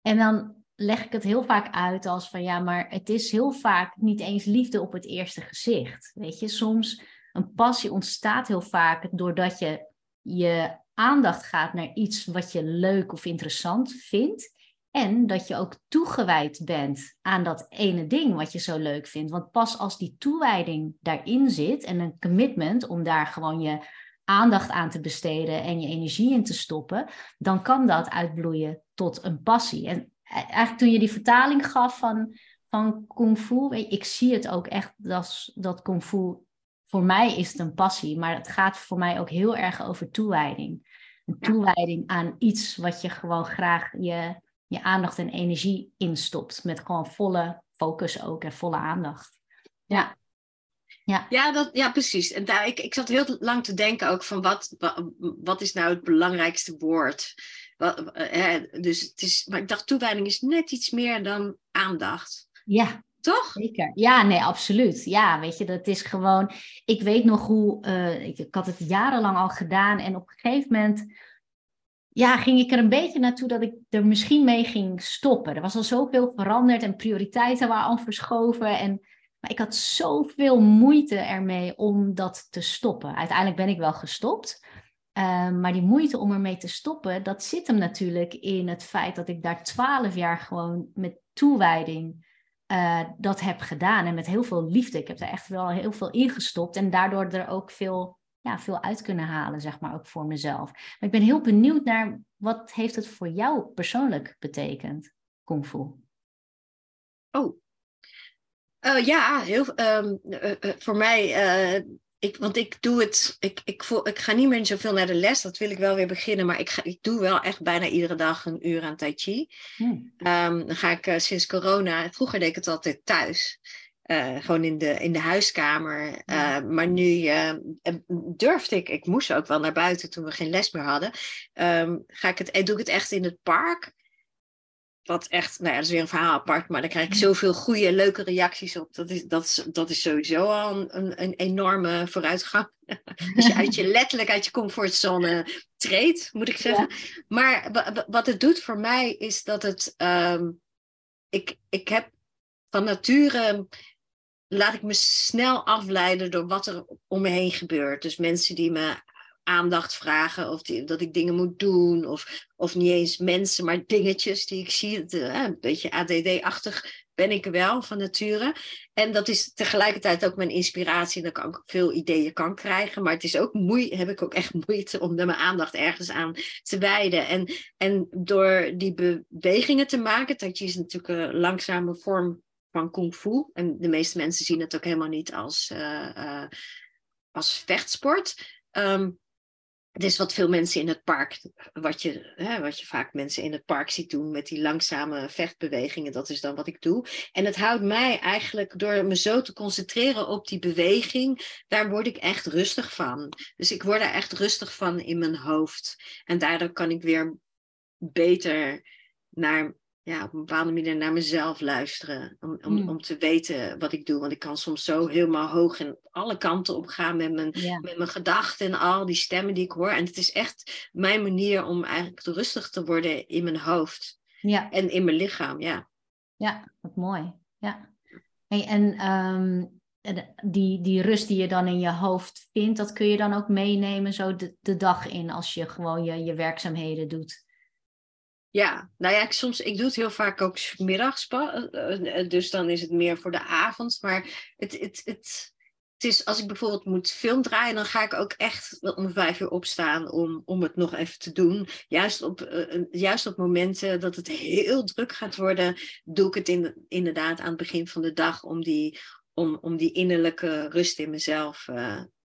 [0.00, 3.52] En dan leg ik het heel vaak uit als van ja, maar het is heel
[3.52, 6.12] vaak niet eens liefde op het eerste gezicht.
[6.14, 9.86] Weet je, soms een passie ontstaat heel vaak doordat je
[10.20, 14.60] je aandacht gaat naar iets wat je leuk of interessant vindt.
[14.90, 19.30] En dat je ook toegewijd bent aan dat ene ding wat je zo leuk vindt.
[19.30, 23.86] Want pas als die toewijding daarin zit en een commitment om daar gewoon je
[24.24, 29.24] aandacht aan te besteden en je energie in te stoppen, dan kan dat uitbloeien tot
[29.24, 29.88] een passie.
[29.88, 32.34] En eigenlijk toen je die vertaling gaf van,
[32.70, 36.36] van kung fu, ik zie het ook echt dat, dat kung fu
[36.92, 40.10] voor mij is het een passie, maar het gaat voor mij ook heel erg over
[40.10, 41.00] toewijding.
[41.26, 46.64] Een toewijding aan iets wat je gewoon graag je, je aandacht en energie instopt.
[46.64, 49.38] Met gewoon volle focus ook en volle aandacht.
[49.86, 50.16] Ja.
[51.04, 52.32] Ja, ja, dat, ja precies.
[52.32, 54.76] En daar, ik, ik zat heel lang te denken ook van wat,
[55.18, 57.34] wat, is nou het belangrijkste woord?
[57.76, 62.48] Wat, hè, dus het is, maar ik dacht toewijding is net iets meer dan aandacht.
[62.64, 63.52] Ja, toch?
[63.52, 63.90] Zeker.
[63.94, 65.04] Ja, nee, absoluut.
[65.04, 66.50] Ja, weet je, dat is gewoon.
[66.84, 67.86] Ik weet nog hoe.
[67.86, 69.98] Uh, ik, had het jarenlang al gedaan.
[69.98, 71.04] En op een gegeven moment.
[72.08, 75.54] Ja, ging ik er een beetje naartoe dat ik er misschien mee ging stoppen.
[75.54, 78.78] Er was al zoveel veranderd en prioriteiten waren al verschoven.
[78.78, 79.00] En,
[79.40, 83.16] maar ik had zoveel moeite ermee om dat te stoppen.
[83.16, 84.66] Uiteindelijk ben ik wel gestopt.
[85.18, 89.16] Uh, maar die moeite om ermee te stoppen, dat zit hem natuurlijk in het feit
[89.16, 92.31] dat ik daar twaalf jaar gewoon met toewijding
[92.72, 94.06] uh, dat heb gedaan.
[94.06, 94.98] En met heel veel liefde.
[94.98, 96.76] Ik heb er echt wel heel veel in gestopt.
[96.76, 100.72] En daardoor er ook veel, ja, veel uit kunnen halen, zeg maar, ook voor mezelf.
[100.72, 105.12] Maar ik ben heel benieuwd naar wat heeft het voor jou persoonlijk betekend,
[105.44, 105.78] Kung Fu?
[107.30, 107.60] Oh.
[108.86, 111.34] Uh, ja, heel, um, uh, voor mij
[112.22, 115.14] ik, want ik doe het, ik, ik, voel, ik ga niet meer zoveel naar de
[115.14, 117.86] les, dat wil ik wel weer beginnen, maar ik, ga, ik doe wel echt bijna
[117.86, 119.48] iedere dag een uur aan Tai Chi.
[119.76, 120.12] Hmm.
[120.16, 123.60] Ehm, dan ga ik uh, sinds corona, vroeger deed ik het altijd thuis.
[124.06, 126.22] Uh, gewoon in de, in de huiskamer.
[126.26, 127.30] Uh, maar nu
[128.36, 131.10] durfde ik, ik moest ook wel naar buiten toen we geen les meer hadden.
[131.54, 133.92] Um, ga ik het, doe ik het echt in het park.
[135.02, 137.54] Wat echt, nou ja, dat is weer een verhaal apart, maar dan krijg ik zoveel
[137.54, 138.94] goede, leuke reacties op.
[138.94, 142.70] Dat is, dat is, dat is sowieso al een, een enorme vooruitgang.
[143.36, 146.88] Als je uit je letterlijk uit je comfortzone treedt, moet ik zeggen.
[147.28, 147.70] Maar
[148.06, 149.94] wat het doet voor mij is dat het.
[149.96, 150.60] Um,
[151.28, 152.10] ik, ik heb
[152.70, 153.66] van nature
[154.48, 158.02] laat ik me snel afleiden door wat er om me heen gebeurt.
[158.02, 158.94] Dus mensen die me
[159.42, 164.46] aandacht vragen of dat ik dingen moet doen of, of niet eens mensen, maar dingetjes
[164.46, 165.06] die ik zie.
[165.06, 168.54] Eh, een beetje ADD-achtig ben ik wel van nature.
[168.92, 171.22] En dat is tegelijkertijd ook mijn inspiratie.
[171.22, 173.02] Dat ik ook veel ideeën kan krijgen.
[173.02, 176.34] Maar het is ook moeite, heb ik ook echt moeite om mijn aandacht ergens aan
[176.62, 177.26] te wijden.
[177.26, 183.14] En, en door die bewegingen te maken, dat is natuurlijk een langzame vorm van kung
[183.14, 183.50] fu.
[183.52, 186.46] En de meeste mensen zien het ook helemaal niet als, uh,
[187.30, 188.60] als vechtsport.
[188.72, 189.20] Um,
[189.92, 191.40] het is wat veel mensen in het park,
[191.72, 195.28] wat je, hè, wat je vaak mensen in het park ziet doen met die langzame
[195.28, 197.06] vechtbewegingen, dat is dan wat ik doe.
[197.32, 202.06] En het houdt mij eigenlijk door me zo te concentreren op die beweging, daar word
[202.06, 203.32] ik echt rustig van.
[203.56, 205.96] Dus ik word er echt rustig van in mijn hoofd.
[206.24, 207.36] En daardoor kan ik weer
[207.96, 208.82] beter
[209.28, 209.74] naar
[210.04, 212.36] ja, op een bepaalde manier naar mezelf luisteren.
[212.40, 212.88] Om, om, hmm.
[212.88, 214.20] om te weten wat ik doe.
[214.20, 217.96] Want ik kan soms zo helemaal hoog en alle kanten op gaan met mijn, met
[217.96, 219.90] mijn gedachten en al die stemmen die ik hoor.
[219.90, 224.20] En het is echt mijn manier om eigenlijk rustig te worden in mijn hoofd.
[224.40, 224.70] Ja.
[224.70, 225.88] En in mijn lichaam, ja.
[226.36, 227.32] Ja, wat mooi.
[227.58, 227.90] Ja.
[228.46, 229.64] Hey, en ehm,
[230.44, 233.48] die, die rust die je dan in je hoofd vindt, dat kun je dan ook
[233.48, 237.44] meenemen zo de, de dag in als je gewoon je, je werkzaamheden doet.
[238.52, 242.50] Ja, nou ja, ik, soms, ik doe het heel vaak ook middags, eh, eh, dus
[242.50, 243.98] dan is het meer voor de avond.
[244.00, 245.52] Maar het, het, het,
[245.92, 249.40] het is, als ik bijvoorbeeld moet film draaien, dan ga ik ook echt om vijf
[249.40, 251.68] uur opstaan om, om het nog even te doen.
[251.88, 256.48] Juist op, uh, juist op momenten dat het heel druk gaat worden, doe ik het
[256.48, 258.98] in, inderdaad aan het begin van de dag om die,
[259.34, 261.64] om, om die innerlijke rust in mezelf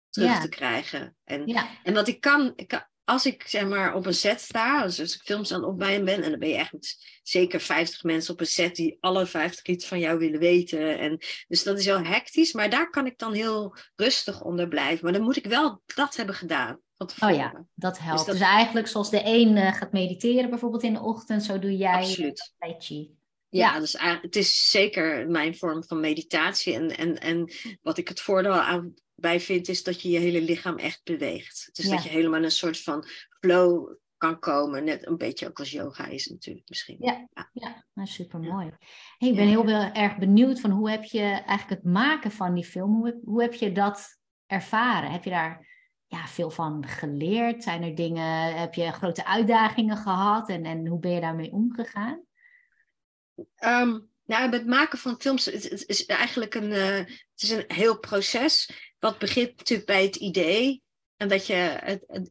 [0.09, 1.15] terug te krijgen.
[1.23, 1.45] En,
[1.83, 4.99] en wat ik kan, ik kan als ik zeg maar op een set sta, dus
[4.99, 8.39] als ik films aan opbouwen ben, en dan ben je echt zeker 50 mensen op
[8.39, 10.99] een set die alle 50 iets van jou willen weten.
[10.99, 15.03] En, dus dat is wel hectisch, maar daar kan ik dan heel rustig onder blijven.
[15.03, 16.79] Maar dan moet ik wel dat hebben gedaan.
[16.97, 18.25] Oh ja, dat dus helpt.
[18.25, 21.93] Dus, eigenlijk zoals de een uh, gaat mediteren bijvoorbeeld in de ochtend, zo doe jij
[21.93, 22.53] Absoluut.
[22.59, 23.19] Tai Chi.
[23.49, 26.73] Ja, dus het is zeker mijn vorm van meditatie.
[26.73, 30.41] En, en, en wat ik het voordeel aan bij vind, is dat je je hele
[30.41, 31.69] lichaam echt beweegt.
[31.71, 33.05] Dus dat je helemaal een soort van
[33.39, 34.83] flow kan komen.
[34.83, 36.97] Net een beetje ook als yoga is natuurlijk misschien.
[36.99, 37.49] Ja, ja.
[37.53, 38.71] ja nou, super mooi.
[39.17, 42.65] Hey, ik ben heel erg benieuwd van hoe heb je eigenlijk het maken van die
[42.65, 45.11] film, hoe, hoe heb je dat ervaren?
[45.11, 45.67] Heb je daar
[46.07, 47.63] ja, veel van geleerd?
[47.63, 52.23] Zijn er dingen, heb je grote uitdagingen gehad en, en hoe ben je daarmee omgegaan?
[53.65, 57.99] Um, nou, het maken van films het, is eigenlijk een, uh, het is een heel
[57.99, 58.69] proces.
[59.01, 60.81] Wat begint natuurlijk bij het idee.
[61.17, 61.53] En dat je.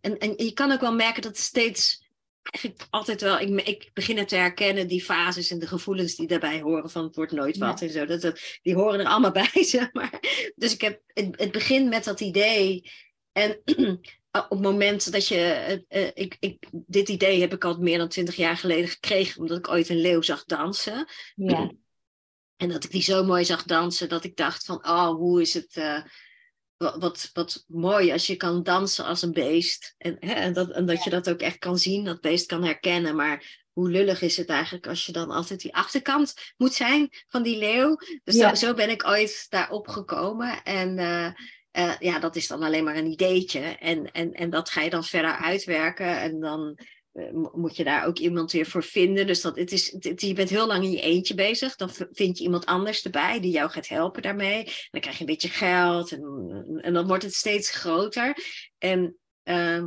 [0.00, 2.09] En, en je kan ook wel merken dat het steeds.
[2.42, 3.38] Eigenlijk altijd wel.
[3.38, 6.90] Ik, ik begin het te herkennen, die fases en de gevoelens die daarbij horen.
[6.90, 8.06] Van het wordt nooit wat en zo.
[8.06, 10.20] Dat, dat, die horen er allemaal bij, zeg maar.
[10.56, 11.00] Dus ik heb.
[11.06, 12.90] Het, het begint met dat idee.
[13.33, 13.61] En
[14.33, 15.85] op het moment dat je.
[15.88, 19.40] Uh, ik, ik, dit idee heb ik al meer dan twintig jaar geleden gekregen.
[19.40, 21.09] Omdat ik ooit een leeuw zag dansen.
[21.35, 21.70] Ja.
[22.56, 24.09] En dat ik die zo mooi zag dansen.
[24.09, 24.76] Dat ik dacht van.
[24.76, 25.76] Oh, hoe is het.
[25.76, 26.02] Uh,
[26.98, 29.94] wat, wat mooi als je kan dansen als een beest.
[29.98, 32.64] En, hè, en, dat, en dat je dat ook echt kan zien, dat beest kan
[32.64, 33.16] herkennen.
[33.16, 37.42] Maar hoe lullig is het eigenlijk als je dan altijd die achterkant moet zijn van
[37.42, 37.96] die leeuw.
[38.24, 40.62] Dus zo, zo, ben ik ooit daarop gekomen.
[40.62, 41.32] En uh,
[41.72, 43.60] uh, ja, dat is dan alleen maar een ideetje.
[43.60, 46.20] En, en, en dat ga je dan verder uitwerken.
[46.20, 46.86] En dan eh,
[47.53, 49.27] moet je daar ook iemand weer voor vinden.
[49.27, 51.77] Dus dat, het is, je bent heel lang in je eentje bezig.
[51.77, 54.64] Dan vind je iemand anders erbij die jou gaat helpen daarmee.
[54.90, 58.37] Dan krijg je een beetje geld en, en dan wordt het steeds groter.
[58.79, 59.85] En uh,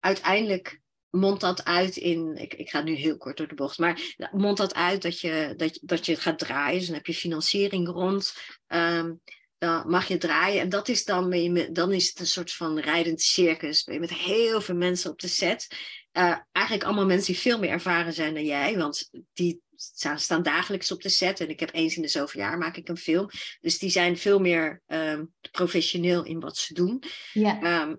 [0.00, 0.80] uiteindelijk
[1.10, 4.58] mondt dat uit in, ik, ik ga nu heel kort door de bocht, maar mondt
[4.58, 6.78] dat uit dat je, dat, dat je gaat draaien.
[6.78, 8.34] Dus dan heb je financiering rond.
[8.66, 9.20] Um,
[9.58, 10.60] dan mag je draaien.
[10.60, 11.30] En dat is dan,
[11.72, 13.84] dan is het een soort van rijdend circus.
[13.84, 15.66] Ben je met heel veel mensen op de set.
[16.12, 18.76] Uh, eigenlijk allemaal mensen die veel meer ervaren zijn dan jij.
[18.76, 21.40] Want die staan, staan dagelijks op de set.
[21.40, 23.30] En ik heb eens in de zoveel jaar maak ik een film.
[23.60, 27.02] Dus die zijn veel meer ehm, professioneel in wat ze doen.
[27.32, 27.60] Ja.
[27.62, 27.94] Ehm,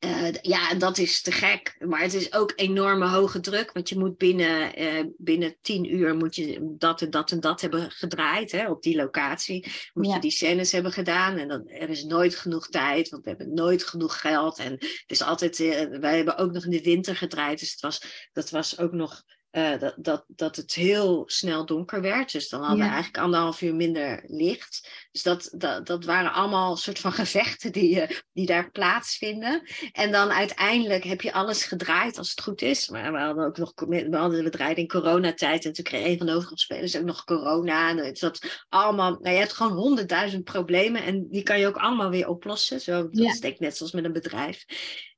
[0.00, 1.76] eh, ja, dat is te gek.
[1.78, 3.72] Maar het is ook enorme hoge druk.
[3.72, 7.60] Want je moet binnen, uh, binnen tien uur moet je dat en dat en dat
[7.60, 8.52] hebben gedraaid.
[8.52, 9.66] Hè, op die locatie.
[9.92, 10.14] Moet Ja.
[10.14, 11.36] je die scènes hebben gedaan.
[11.36, 13.08] En dan, er is nooit genoeg tijd.
[13.08, 14.58] Want we hebben nooit genoeg geld.
[14.58, 15.60] En het is altijd...
[15.60, 17.58] eh, wij hebben ook nog in de winter gedraaid.
[17.58, 19.22] Dus het was, dat was ook nog...
[19.50, 22.32] eh, dat, dat, dat het heel snel donker werd.
[22.32, 24.90] Dus dan hadden we eigenlijk anderhalf uur minder licht.
[25.12, 29.62] Dus dat, dat, dat waren allemaal soort van gevechten die, eh, die daar plaatsvinden.
[29.92, 32.88] En dan uiteindelijk heb je alles gedraaid als het goed is.
[32.88, 35.64] Maar we hadden ook nog, we hadden we draaiden in coronatijd.
[35.64, 37.88] En toen kreeg een van de hoofdrolspelers ook nog corona.
[37.88, 41.02] En het zat allemaal, nou, je hebt gewoon honderdduizend problemen.
[41.02, 42.80] En die kan je ook allemaal weer oplossen.
[42.80, 43.52] Zo, dat Ja.
[43.58, 44.64] net zoals met een bedrijf.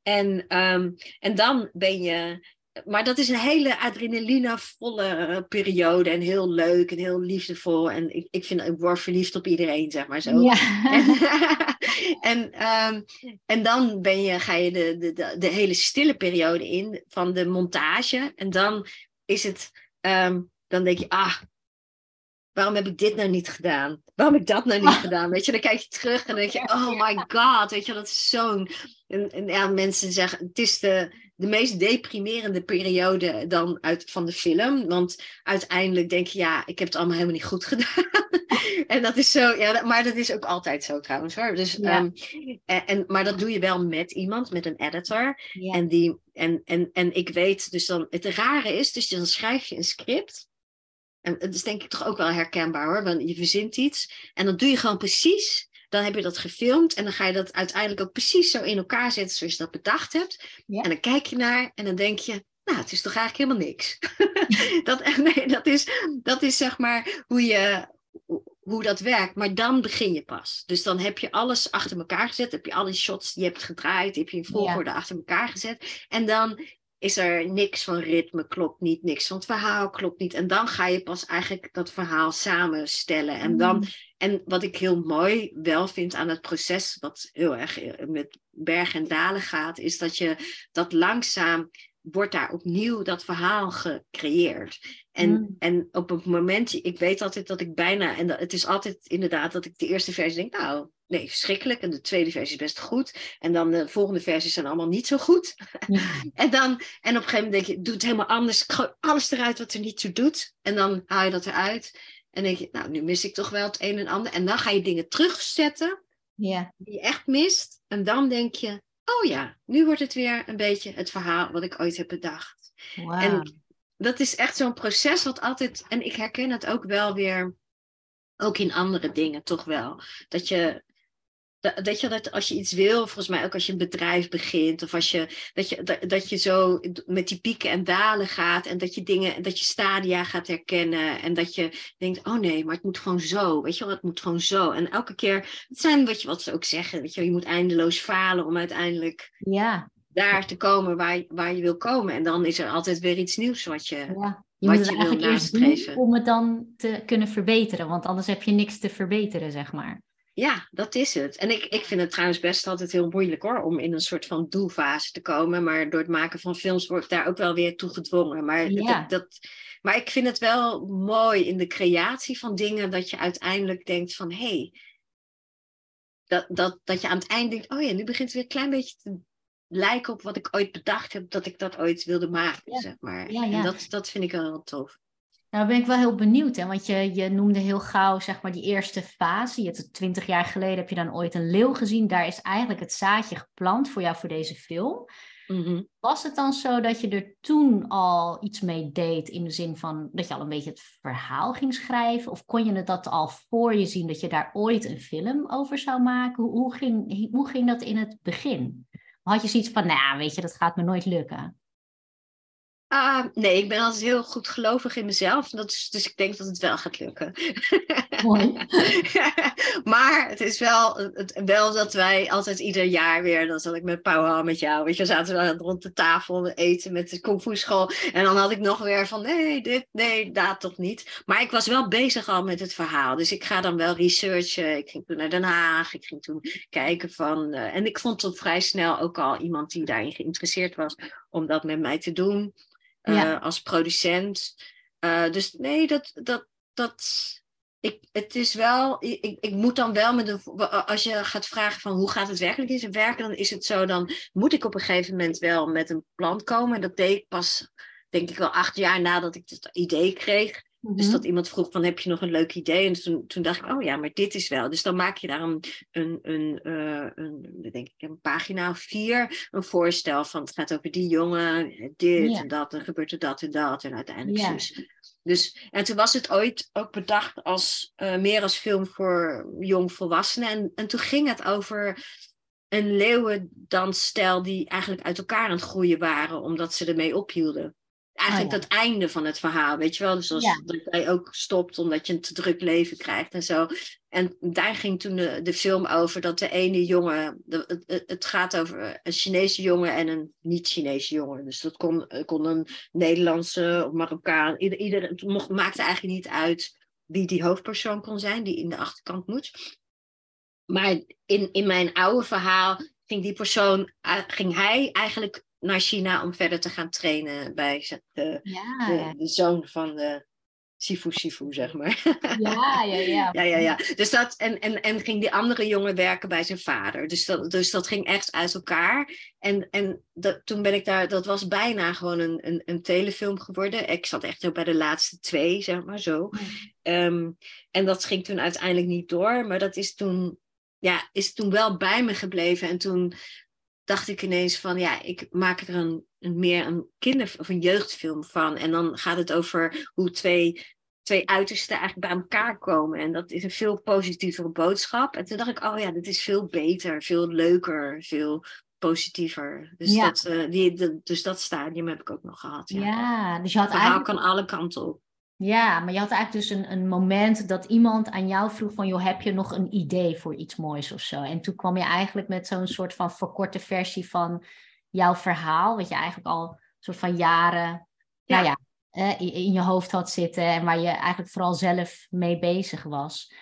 [0.02, 2.46] En, ehm, en dan ben je.
[2.84, 6.10] Maar dat is een hele adrenalinevolle eh, periode.
[6.10, 7.90] En heel leuk en heel liefdevol.
[7.90, 10.40] En ik, ik, vind, ik word verliefd op iedereen, zeg maar zo.
[10.40, 10.56] Ja.
[12.30, 13.02] en, ehm,
[13.46, 17.32] en dan ben je, ga je de, de, de, de hele stille periode in van
[17.32, 18.32] de montage.
[18.36, 18.86] En dan
[19.24, 21.36] is het, ehm, dan denk je, ah,
[22.52, 24.02] waarom heb ik dit nou niet gedaan?
[24.14, 25.30] Waarom heb ik dat nou niet gedaan?
[25.30, 27.92] Weet je, dan kijk je terug en dan denk je, oh my god, weet je,
[27.92, 28.68] dat is zo'n...
[29.06, 34.26] En, en ja, mensen zeggen, het is de, de meest deprimerende periode dan uit, van
[34.26, 34.88] de film.
[34.88, 38.04] Want uiteindelijk denk je, ja, ik heb het allemaal helemaal niet goed gedaan.
[38.86, 41.54] en dat is zo, ja, dat- maar dat is ook altijd zo trouwens hoor.
[41.54, 41.90] Dus, Ja.
[41.90, 42.10] ehm,
[42.64, 45.40] en, en, maar dat doe je wel met iemand, met een editor.
[45.52, 45.74] Ja.
[45.74, 49.66] En, die, en, en, en ik weet dus dan, het rare is, dus dan schrijf
[49.66, 50.50] je een script.
[51.22, 54.30] En het is denk ik toch ook wel herkenbaar hoor, want je verzint iets.
[54.34, 56.94] En dan doe je gewoon precies, dan heb je dat gefilmd.
[56.94, 59.70] En dan ga je dat uiteindelijk ook precies zo in elkaar zetten zoals je dat
[59.70, 60.62] bedacht hebt.
[60.66, 60.82] Ja.
[60.82, 63.68] En dan kijk je naar en dan denk je, nou het is toch eigenlijk helemaal
[63.68, 63.98] niks.
[64.84, 65.88] dat, nee, dat, is,
[66.22, 67.86] dat is zeg maar hoe je,
[68.60, 69.34] hoe dat werkt.
[69.34, 70.62] Maar dan begin je pas.
[70.66, 72.52] Dus dan heb je alles achter elkaar gezet.
[72.52, 74.16] Heb je alle shots die je hebt gedraaid.
[74.16, 76.06] Heb je in volgorde achter elkaar gezet.
[76.08, 76.60] En dan
[77.02, 79.02] is er niks van ritme, klopt niet.
[79.02, 80.34] Niks van het verhaal, klopt niet.
[80.34, 83.38] En dan ga je pas eigenlijk dat verhaal samenstellen.
[83.38, 83.82] En, dan, Mm.
[84.16, 88.38] en wat ik heel mooi wel vind aan het proces, wat heel erg eh, met
[88.50, 90.36] berg en dalen gaat, is dat je
[90.72, 91.70] dat langzaam
[92.02, 94.78] wordt daar opnieuw dat verhaal gecreëerd.
[95.12, 95.56] En, Mm.
[95.58, 98.96] en op een moment, ik weet altijd dat ik bijna, en dat, het is altijd
[99.02, 101.80] inderdaad dat ik de eerste versie denk, nou, nee, verschrikkelijk.
[101.80, 103.36] En de tweede versie is best goed.
[103.38, 105.54] En dan de volgende versies zijn allemaal niet zo goed.
[106.34, 108.64] En, dan, en op een gegeven moment denk je, doe het helemaal anders.
[108.66, 110.54] Gooi alles eruit wat er niet toe doet.
[110.62, 112.00] En dan haal je dat eruit.
[112.30, 114.32] En denk je, nou, nu mis ik toch wel het een en ander.
[114.32, 116.02] En dan ga je dingen terugzetten
[116.34, 116.74] Ja.
[116.76, 117.80] die je echt mist.
[117.88, 121.62] En dan denk je, oh ja, nu wordt het weer een beetje het verhaal wat
[121.62, 122.72] ik ooit heb bedacht.
[122.96, 123.62] En
[123.96, 127.54] dat is echt zo'n proces wat altijd, en ik herken het ook wel weer,
[128.36, 130.00] ook in andere dingen toch wel.
[130.28, 130.82] Dat je,
[131.82, 134.82] dat, je dat als je iets wil, volgens mij ook als je een bedrijf begint,
[134.82, 138.66] of als je, dat je, dat, dat je zo met die pieken en dalen gaat
[138.66, 142.64] en dat je dingen, dat je stadia gaat herkennen en dat je denkt, oh nee,
[142.64, 144.70] maar het moet gewoon zo, weet je wel, het moet gewoon zo.
[144.70, 147.34] En elke keer, het zijn wat, je, wat ze ook zeggen, weet je wel, je
[147.36, 149.90] moet eindeloos falen om uiteindelijk Ja.
[150.08, 152.14] daar te komen waar, je- waar je wil komen.
[152.14, 153.96] En dan is er altijd weer iets nieuws wat je.
[153.96, 154.44] ja.
[154.58, 155.52] Je Wat moet je eigenlijk eerst
[155.86, 157.88] doen om het dan te kunnen verbeteren.
[157.88, 160.02] Want anders heb je niks te verbeteren, zeg maar.
[160.34, 161.36] Ja, dat is het.
[161.36, 164.26] En ik, ik vind het trouwens best altijd heel moeilijk hoor, om in een soort
[164.26, 165.64] van doelfase te komen.
[165.64, 168.44] Maar door het maken van films word ik daar ook wel weer toe gedwongen.
[168.44, 169.00] Maar, Ja.
[169.00, 169.38] dat, dat,
[169.80, 174.14] maar ik vind het wel mooi in de creatie van dingen dat je uiteindelijk denkt
[174.14, 174.46] van hé.
[174.46, 174.72] Hey,
[176.24, 178.48] dat, dat, dat je aan het eind denkt, oh ja, nu begint het weer een
[178.48, 179.18] klein beetje te
[179.66, 182.80] lijken op wat ik ooit bedacht heb, dat ik dat ooit wilde maken, Ja.
[182.80, 183.32] zeg maar.
[183.32, 183.42] Ja.
[183.42, 184.98] En dat, dat vind ik wel heel tof.
[185.52, 186.66] Nou, ben ik wel heel benieuwd, hè?
[186.66, 189.62] want je, je noemde heel gauw zeg maar, die eerste fase.
[189.62, 192.06] Je hebt twintig jaar geleden heb je dan ooit een leeuw gezien.
[192.06, 195.04] Daar is eigenlijk het zaadje geplant voor jou voor deze film.
[195.46, 195.82] Mhm.
[196.00, 199.76] Was het dan zo dat je er toen al iets mee deed in de zin
[199.76, 202.32] van dat je al een beetje het verhaal ging schrijven?
[202.32, 205.50] Of kon je het dat al voor je zien dat je daar ooit een film
[205.50, 206.44] over zou maken?
[206.44, 208.86] Hoe, hoe, ging, hoe ging dat in het begin?
[209.22, 211.56] Had je zoiets van, nou weet je, dat gaat me nooit lukken?
[212.94, 215.48] Ah, nee, ik ben altijd heel goed gelovig in mezelf.
[215.48, 217.32] Dat is, dus ik denk dat het wel gaat lukken.
[218.22, 218.66] Mooi.
[219.84, 223.82] maar het is wel, het, wel dat wij altijd ieder jaar weer, dan zat ik
[223.82, 227.42] met Pauw met jou, weet je, zaten we rond de tafel eten met de kung
[227.42, 227.90] fu school.
[228.12, 231.22] En dan had ik nog weer van, nee, dit, nee, dat toch niet.
[231.26, 233.16] Maar ik was wel bezig al met het verhaal.
[233.16, 234.76] Dus ik ga dan wel researchen.
[234.76, 235.94] Ik ging toen naar Den Haag.
[235.94, 239.70] Ik ging toen kijken van, uh, en ik vond toen vrij snel ook al iemand
[239.70, 240.96] die daarin geïnteresseerd was
[241.30, 242.54] om dat met mij te doen.
[243.02, 243.34] Ja.
[243.34, 244.54] als producent.
[245.00, 247.02] Uh, dus nee, dat, dat, dat,
[247.80, 250.40] ik, het is wel, ik, ik moet dan wel met een,
[250.86, 253.64] als je gaat vragen van hoe gaat het werkelijk in zijn werken, dan is het
[253.64, 256.74] zo, dan moet ik op een gegeven moment wel met een plan komen.
[256.74, 257.70] En dat deed ik pas,
[258.08, 260.62] denk ik wel acht jaar nadat ik het idee kreeg.
[260.82, 261.14] Dus mhm.
[261.14, 262.86] dat iemand vroeg van heb je nog een leuk idee?
[262.86, 264.70] En toen, toen dacht ik, oh ja, maar dit is wel.
[264.70, 268.78] Dus dan maak je daar een, een, een, uh, een denk ik, een pagina of
[268.78, 273.18] vier, een voorstel van het gaat over die jongen, dit en dat, en gebeurt er
[273.18, 273.84] dat en dat.
[273.84, 274.52] En uiteindelijk ja.
[274.52, 274.88] dus.
[275.22, 275.68] dus.
[275.70, 280.48] En toen was het ooit ook bedacht als uh, meer als film voor jongvolwassenen.
[280.48, 282.06] En, en toen ging het over
[282.68, 287.76] een leeuwendansstijl die eigenlijk uit elkaar aan het groeien waren, omdat ze ermee ophielden
[288.14, 290.14] eigenlijk oh, het einde van het verhaal, weet je wel.
[290.14, 290.62] Dus als ja.
[290.64, 293.66] dat jij ook stopt omdat je een te druk leven krijgt en zo.
[294.08, 298.24] En daar ging toen de, de film over dat de ene jongen, de, het, het,
[298.24, 301.44] gaat over een Chinese jongen en een niet-Chinese jongen.
[301.44, 306.28] Dus dat kon, kon een Nederlandse of Marokkaan, ieder, ieder, het mocht, maakte eigenlijk niet
[306.28, 309.78] uit wie die hoofdpersoon kon zijn, die in de achterkant moet.
[310.64, 316.24] Maar in, in mijn oude verhaal ging die persoon, eh, ging hij eigenlijk naar China
[316.24, 320.26] om verder te gaan trainen bij de, de, de zoon van de
[320.82, 322.02] Sifu Sifu, zeg maar.
[322.38, 323.28] Ja, ja, ja.
[323.32, 323.76] ja, ja, ja.
[323.96, 327.08] Dus dat, en, en, en ging die andere jongen werken bij zijn vader.
[327.08, 329.32] Dus dat, dus dat ging echt uit elkaar.
[329.38, 333.40] En, en dat, toen ben ik daar, dat was bijna gewoon een, een, een telefilm
[333.40, 333.88] geworden.
[333.88, 336.30] Ik zat echt ook bij de laatste twee, zeg maar zo.
[336.82, 337.30] Ehm,
[337.70, 339.46] en dat ging toen uiteindelijk niet door.
[339.46, 340.38] Maar dat is toen,
[340.78, 342.68] ja, is toen wel bij me gebleven.
[342.68, 343.14] En toen
[343.84, 347.60] dacht ik ineens van ja, ik maak er een, een meer een kinder- of een
[347.60, 348.56] jeugdfilm van.
[348.56, 350.66] En dan gaat het over hoe twee,
[351.02, 352.98] twee uitersten eigenlijk bij elkaar komen.
[352.98, 355.16] En dat is een veel positievere boodschap.
[355.16, 358.44] En toen dacht ik, oh ja, dit is veel beter, veel leuker, veel
[358.78, 359.74] positiever.
[359.76, 362.68] Dus, dat, uh, die, dus dat stadium heb ik ook nog gehad.
[362.68, 364.06] Ja, ja dus je had het eigenlijk...
[364.06, 365.00] kan alle kanten op.
[365.42, 368.86] Ja, maar je had eigenlijk dus een, een moment dat iemand aan jou vroeg van...
[368.86, 371.22] joh, heb je nog een idee voor iets moois of zo?
[371.22, 374.44] En toen kwam je eigenlijk met zo'n soort van verkorte versie van
[374.90, 375.76] jouw verhaal...
[375.76, 377.88] wat je eigenlijk al een soort van jaren
[378.26, 378.58] Nou ja,
[379.18, 380.44] in je hoofd had zitten...
[380.44, 383.34] en waar je eigenlijk vooral zelf mee bezig was.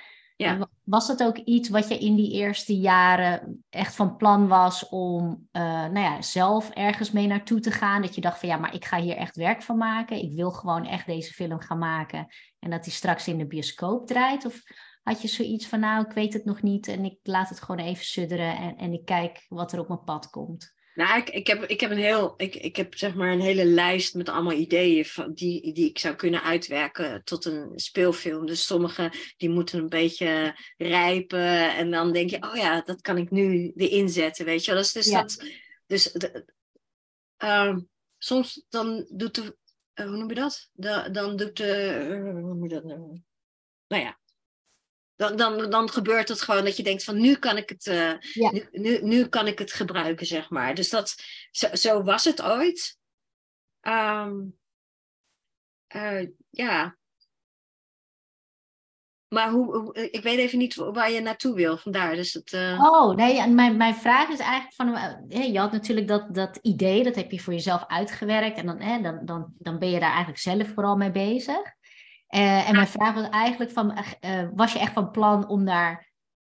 [0.43, 0.69] Ja.
[0.85, 5.49] Was dat ook iets wat je in die eerste jaren echt van plan was om
[5.53, 8.03] uh, nou ja, zelf ergens mee naartoe te gaan?
[8.03, 10.23] Dat je dacht van ja, maar ik ga hier echt werk van maken.
[10.23, 12.27] Ik wil gewoon echt deze film gaan maken.
[12.59, 14.47] En dat die straks in de bioscoop draait?
[14.47, 14.63] Of
[15.03, 17.85] had je zoiets van nou, ik weet het nog niet en ik laat het gewoon
[17.85, 20.75] even sudderen en, en ik kijk wat er op mijn pad komt?
[20.95, 23.65] Nou, ik, ik, heb, ik heb een heel, ik, ik heb zeg maar een hele
[23.65, 28.47] lijst met allemaal ideeën van, die, die ik zou kunnen uitwerken tot een speelfilm.
[28.47, 31.75] Dus sommige die moeten een beetje rijpen.
[31.75, 34.81] En dan denk je, oh ja, dat kan ik nu erin zetten, weet je wel.
[34.81, 35.45] Dus, dus dat,
[35.87, 36.45] dus de,
[37.45, 37.77] uh,
[38.19, 39.57] soms dan doet de,
[39.95, 40.71] uh, hoe noem je dat?
[40.73, 43.23] De, dan doet de, uh, hoe noem je dat nou?
[43.87, 44.20] Nou ja,
[45.21, 48.13] dan, dan, dan gebeurt het gewoon dat je denkt van nu kan ik het, uh,
[48.51, 50.75] nu, nu, nu, kan ik het gebruiken, zeg maar.
[50.75, 51.15] Dus dat,
[51.51, 52.99] zo, zo was het ooit.
[53.81, 54.59] Um,
[55.95, 56.99] uh, ja.
[59.29, 62.15] Maar hoe, ik weet even niet waar je naartoe wil, vandaar.
[62.15, 62.85] Dus het, uh...
[62.93, 64.89] Oh, nee, mijn, mijn vraag is eigenlijk van,
[65.53, 68.59] je had natuurlijk dat, dat idee, dat heb je voor jezelf uitgewerkt.
[68.59, 71.79] En dan, hè, dan, dan, dan ben je daar eigenlijk zelf vooral mee bezig.
[72.31, 76.11] Uh, en mijn vraag was eigenlijk van, uh, was je echt van plan om daar,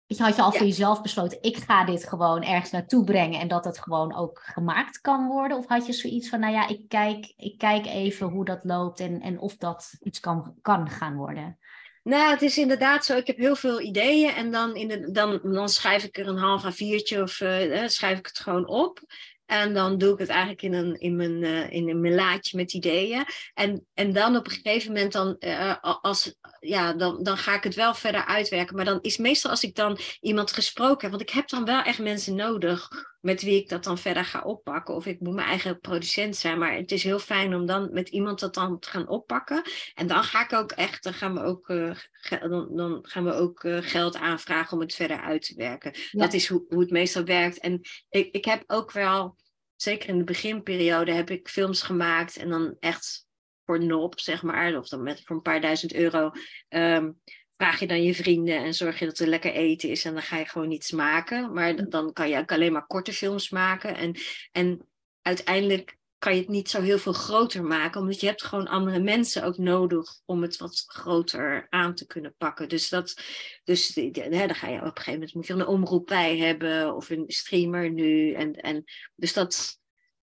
[0.06, 3.40] weet je, had je al voor jezelf besloten, ik ga dit gewoon ergens naartoe brengen
[3.40, 5.56] en dat het gewoon ook gemaakt kan worden?
[5.56, 9.00] Of had je zoiets van, nou ja, ik kijk, ik kijk even hoe dat loopt
[9.00, 11.58] en, en of dat iets kan, kan gaan worden?
[12.06, 13.16] Nou, het is inderdaad zo.
[13.16, 16.38] Ik heb heel veel ideeën en dan, in de, dan, dan schrijf ik er een
[16.38, 19.00] half a viertje of uh, schrijf ik het gewoon op.
[19.46, 22.72] En dan doe ik het eigenlijk in een, in mijn, uh, in een laadje met
[22.72, 23.24] ideeën.
[23.54, 27.62] En, en dan op een gegeven moment, dan, uh, als, ja, dan, dan ga ik
[27.62, 28.76] het wel verder uitwerken.
[28.76, 31.82] Maar dan is meestal als ik dan iemand gesproken heb, want ik heb dan wel
[31.82, 32.88] echt mensen nodig
[33.26, 34.94] met wie ik dat dan verder ga oppakken.
[34.94, 36.58] Of ik moet mijn eigen producent zijn.
[36.58, 39.62] Maar het is heel fijn om dan met iemand dat dan te gaan oppakken.
[39.94, 41.96] En dan ga ik ook echt, dan gaan we ook, uh,
[42.40, 45.92] dan, dan gaan we ook geld aanvragen om het verder uit te werken.
[46.10, 47.58] Dat is hoe, hoe het meestal werkt.
[47.58, 49.36] En ik, ik heb ook wel
[49.76, 53.26] zeker in de beginperiode heb ik films gemaakt en dan echt
[53.64, 56.30] voor nop, zeg maar, of dan met voor een paar duizend euro.
[56.68, 57.10] Ehm,
[57.56, 60.22] vraag je dan je vrienden en zorg je dat er lekker eten is en dan
[60.22, 61.52] ga je gewoon iets maken.
[61.52, 63.96] Maar dan kan je ook alleen maar korte films maken.
[63.96, 64.14] En,
[64.52, 64.88] en
[65.22, 69.00] uiteindelijk kan je het niet zo heel veel groter maken, omdat je hebt gewoon andere
[69.00, 72.68] mensen ook nodig om het wat groter aan te kunnen pakken.
[72.68, 73.20] Dus, dat,
[73.64, 74.10] dus hè,
[74.46, 77.24] dan ga je op een gegeven moment moet je een omroep bij hebben of een
[77.26, 78.32] streamer nu.
[78.32, 78.84] En, en,
[79.14, 79.80] dus dat,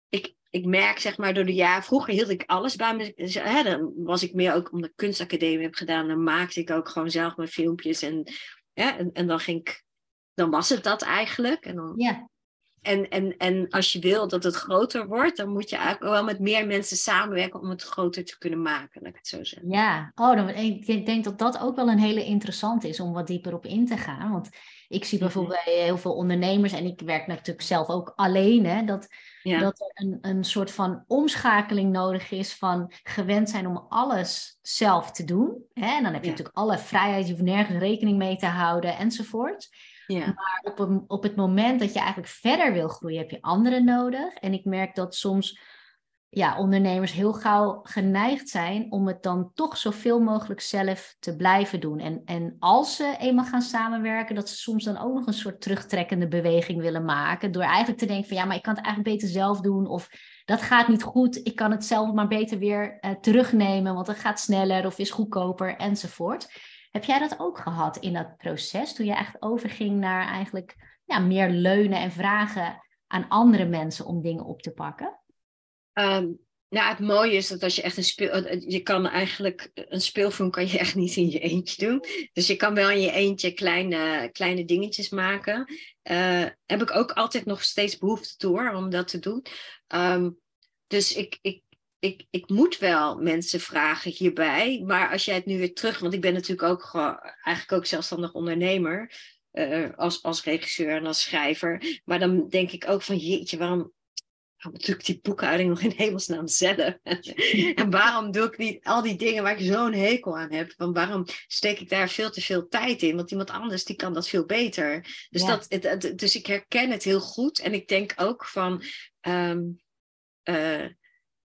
[0.10, 3.14] ik, ik merk zeg maar door de jaren, vroeger hield ik alles bij me.
[3.16, 6.72] Dus, hè, dan was ik meer ook omdat ik kunstacademie heb gedaan, dan maakte ik
[6.72, 8.32] ook gewoon zelf mijn filmpjes en,
[8.74, 9.84] ja, en, en dan ging ik,
[10.34, 11.66] dan was het dat eigenlijk.
[11.66, 12.30] En dan, ja.
[12.82, 16.24] En, en, en als je wil dat het groter wordt, dan moet je eigenlijk wel
[16.24, 19.70] met meer mensen samenwerken om het groter te kunnen maken, laat ik het zo zeggen.
[19.70, 23.28] Ja, oh, dan, ik denk dat dat ook wel een hele interessante is om wat
[23.28, 24.32] dieper op in te gaan.
[24.32, 24.50] Want
[24.88, 25.26] ik zie mhm.
[25.26, 29.08] bijvoorbeeld bij heel veel ondernemers, en ik werk natuurlijk zelf ook alleen, hè, dat,
[29.44, 35.12] dat er een, een soort van omschakeling nodig is van gewend zijn om alles zelf
[35.12, 35.66] te doen.
[35.74, 35.96] Hè?
[35.96, 39.70] En dan heb je natuurlijk alle vrijheid, je hoeft nergens rekening mee te houden enzovoort.
[40.08, 40.26] Ja.
[40.26, 43.86] Maar op, een, op het moment dat je eigenlijk verder wil groeien, heb je anderen
[43.86, 44.34] nodig.
[44.34, 45.60] En ik merk dat soms
[46.34, 51.80] ja, ondernemers heel gauw geneigd zijn om het dan toch zoveel mogelijk zelf te blijven
[51.80, 52.00] doen.
[52.00, 55.62] En, en als ze eenmaal gaan samenwerken, dat ze soms dan ook nog een soort
[55.62, 57.52] terugtrekkende beweging willen maken.
[57.52, 59.88] Door eigenlijk te denken van ja, maar ik kan het eigenlijk beter zelf doen.
[59.88, 60.10] Of
[60.46, 64.18] dat gaat niet goed, ik kan het zelf maar beter weer uh, terugnemen, want het
[64.18, 66.52] gaat sneller of is goedkoper enzovoort.
[66.92, 70.76] Heb jij dat ook gehad in dat proces, toen je echt overging naar eigenlijk
[71.06, 75.23] ja, meer leunen en vragen aan andere mensen om dingen op te pakken?
[75.94, 76.40] Um,
[76.74, 78.30] nou, het mooie is dat als je echt een speel...
[78.30, 79.72] Eh, je kan eigenlijk...
[79.74, 82.04] Een speelfilm kan je echt niet in je eentje doen.
[82.34, 85.74] Dus je kan wel in je eentje kleine, kleine dingetjes maken.
[86.12, 89.46] Uh, heb ik ook altijd nog steeds behoefte toe om dat te doen.
[89.88, 90.40] Um,
[90.88, 91.62] dus ik, ik,
[92.00, 94.82] ik, ik moet wel mensen vragen hierbij.
[94.86, 96.00] Maar als jij het nu weer terug...
[96.00, 99.16] Want ik ben natuurlijk ook gewoon, eigenlijk ook zelfstandig ondernemer.
[99.96, 102.02] Als, als regisseur en als schrijver.
[102.06, 103.94] Maar dan denk ik ook van jeetje, waarom
[104.72, 106.98] natuurlijk die boekhouding nog in hemelsnaam zelf.
[107.76, 110.74] en waarom doe ik niet al die dingen waar ik zo'n hekel aan heb?
[110.78, 113.16] Want waarom steek ik daar veel te veel tijd in?
[113.16, 115.28] Want iemand anders die kan dat veel beter.
[115.30, 117.60] Dus, dat, het, dus ik herken het heel goed.
[117.60, 118.84] En ik denk ook van.
[119.20, 119.62] Ehm,
[120.44, 120.86] eh,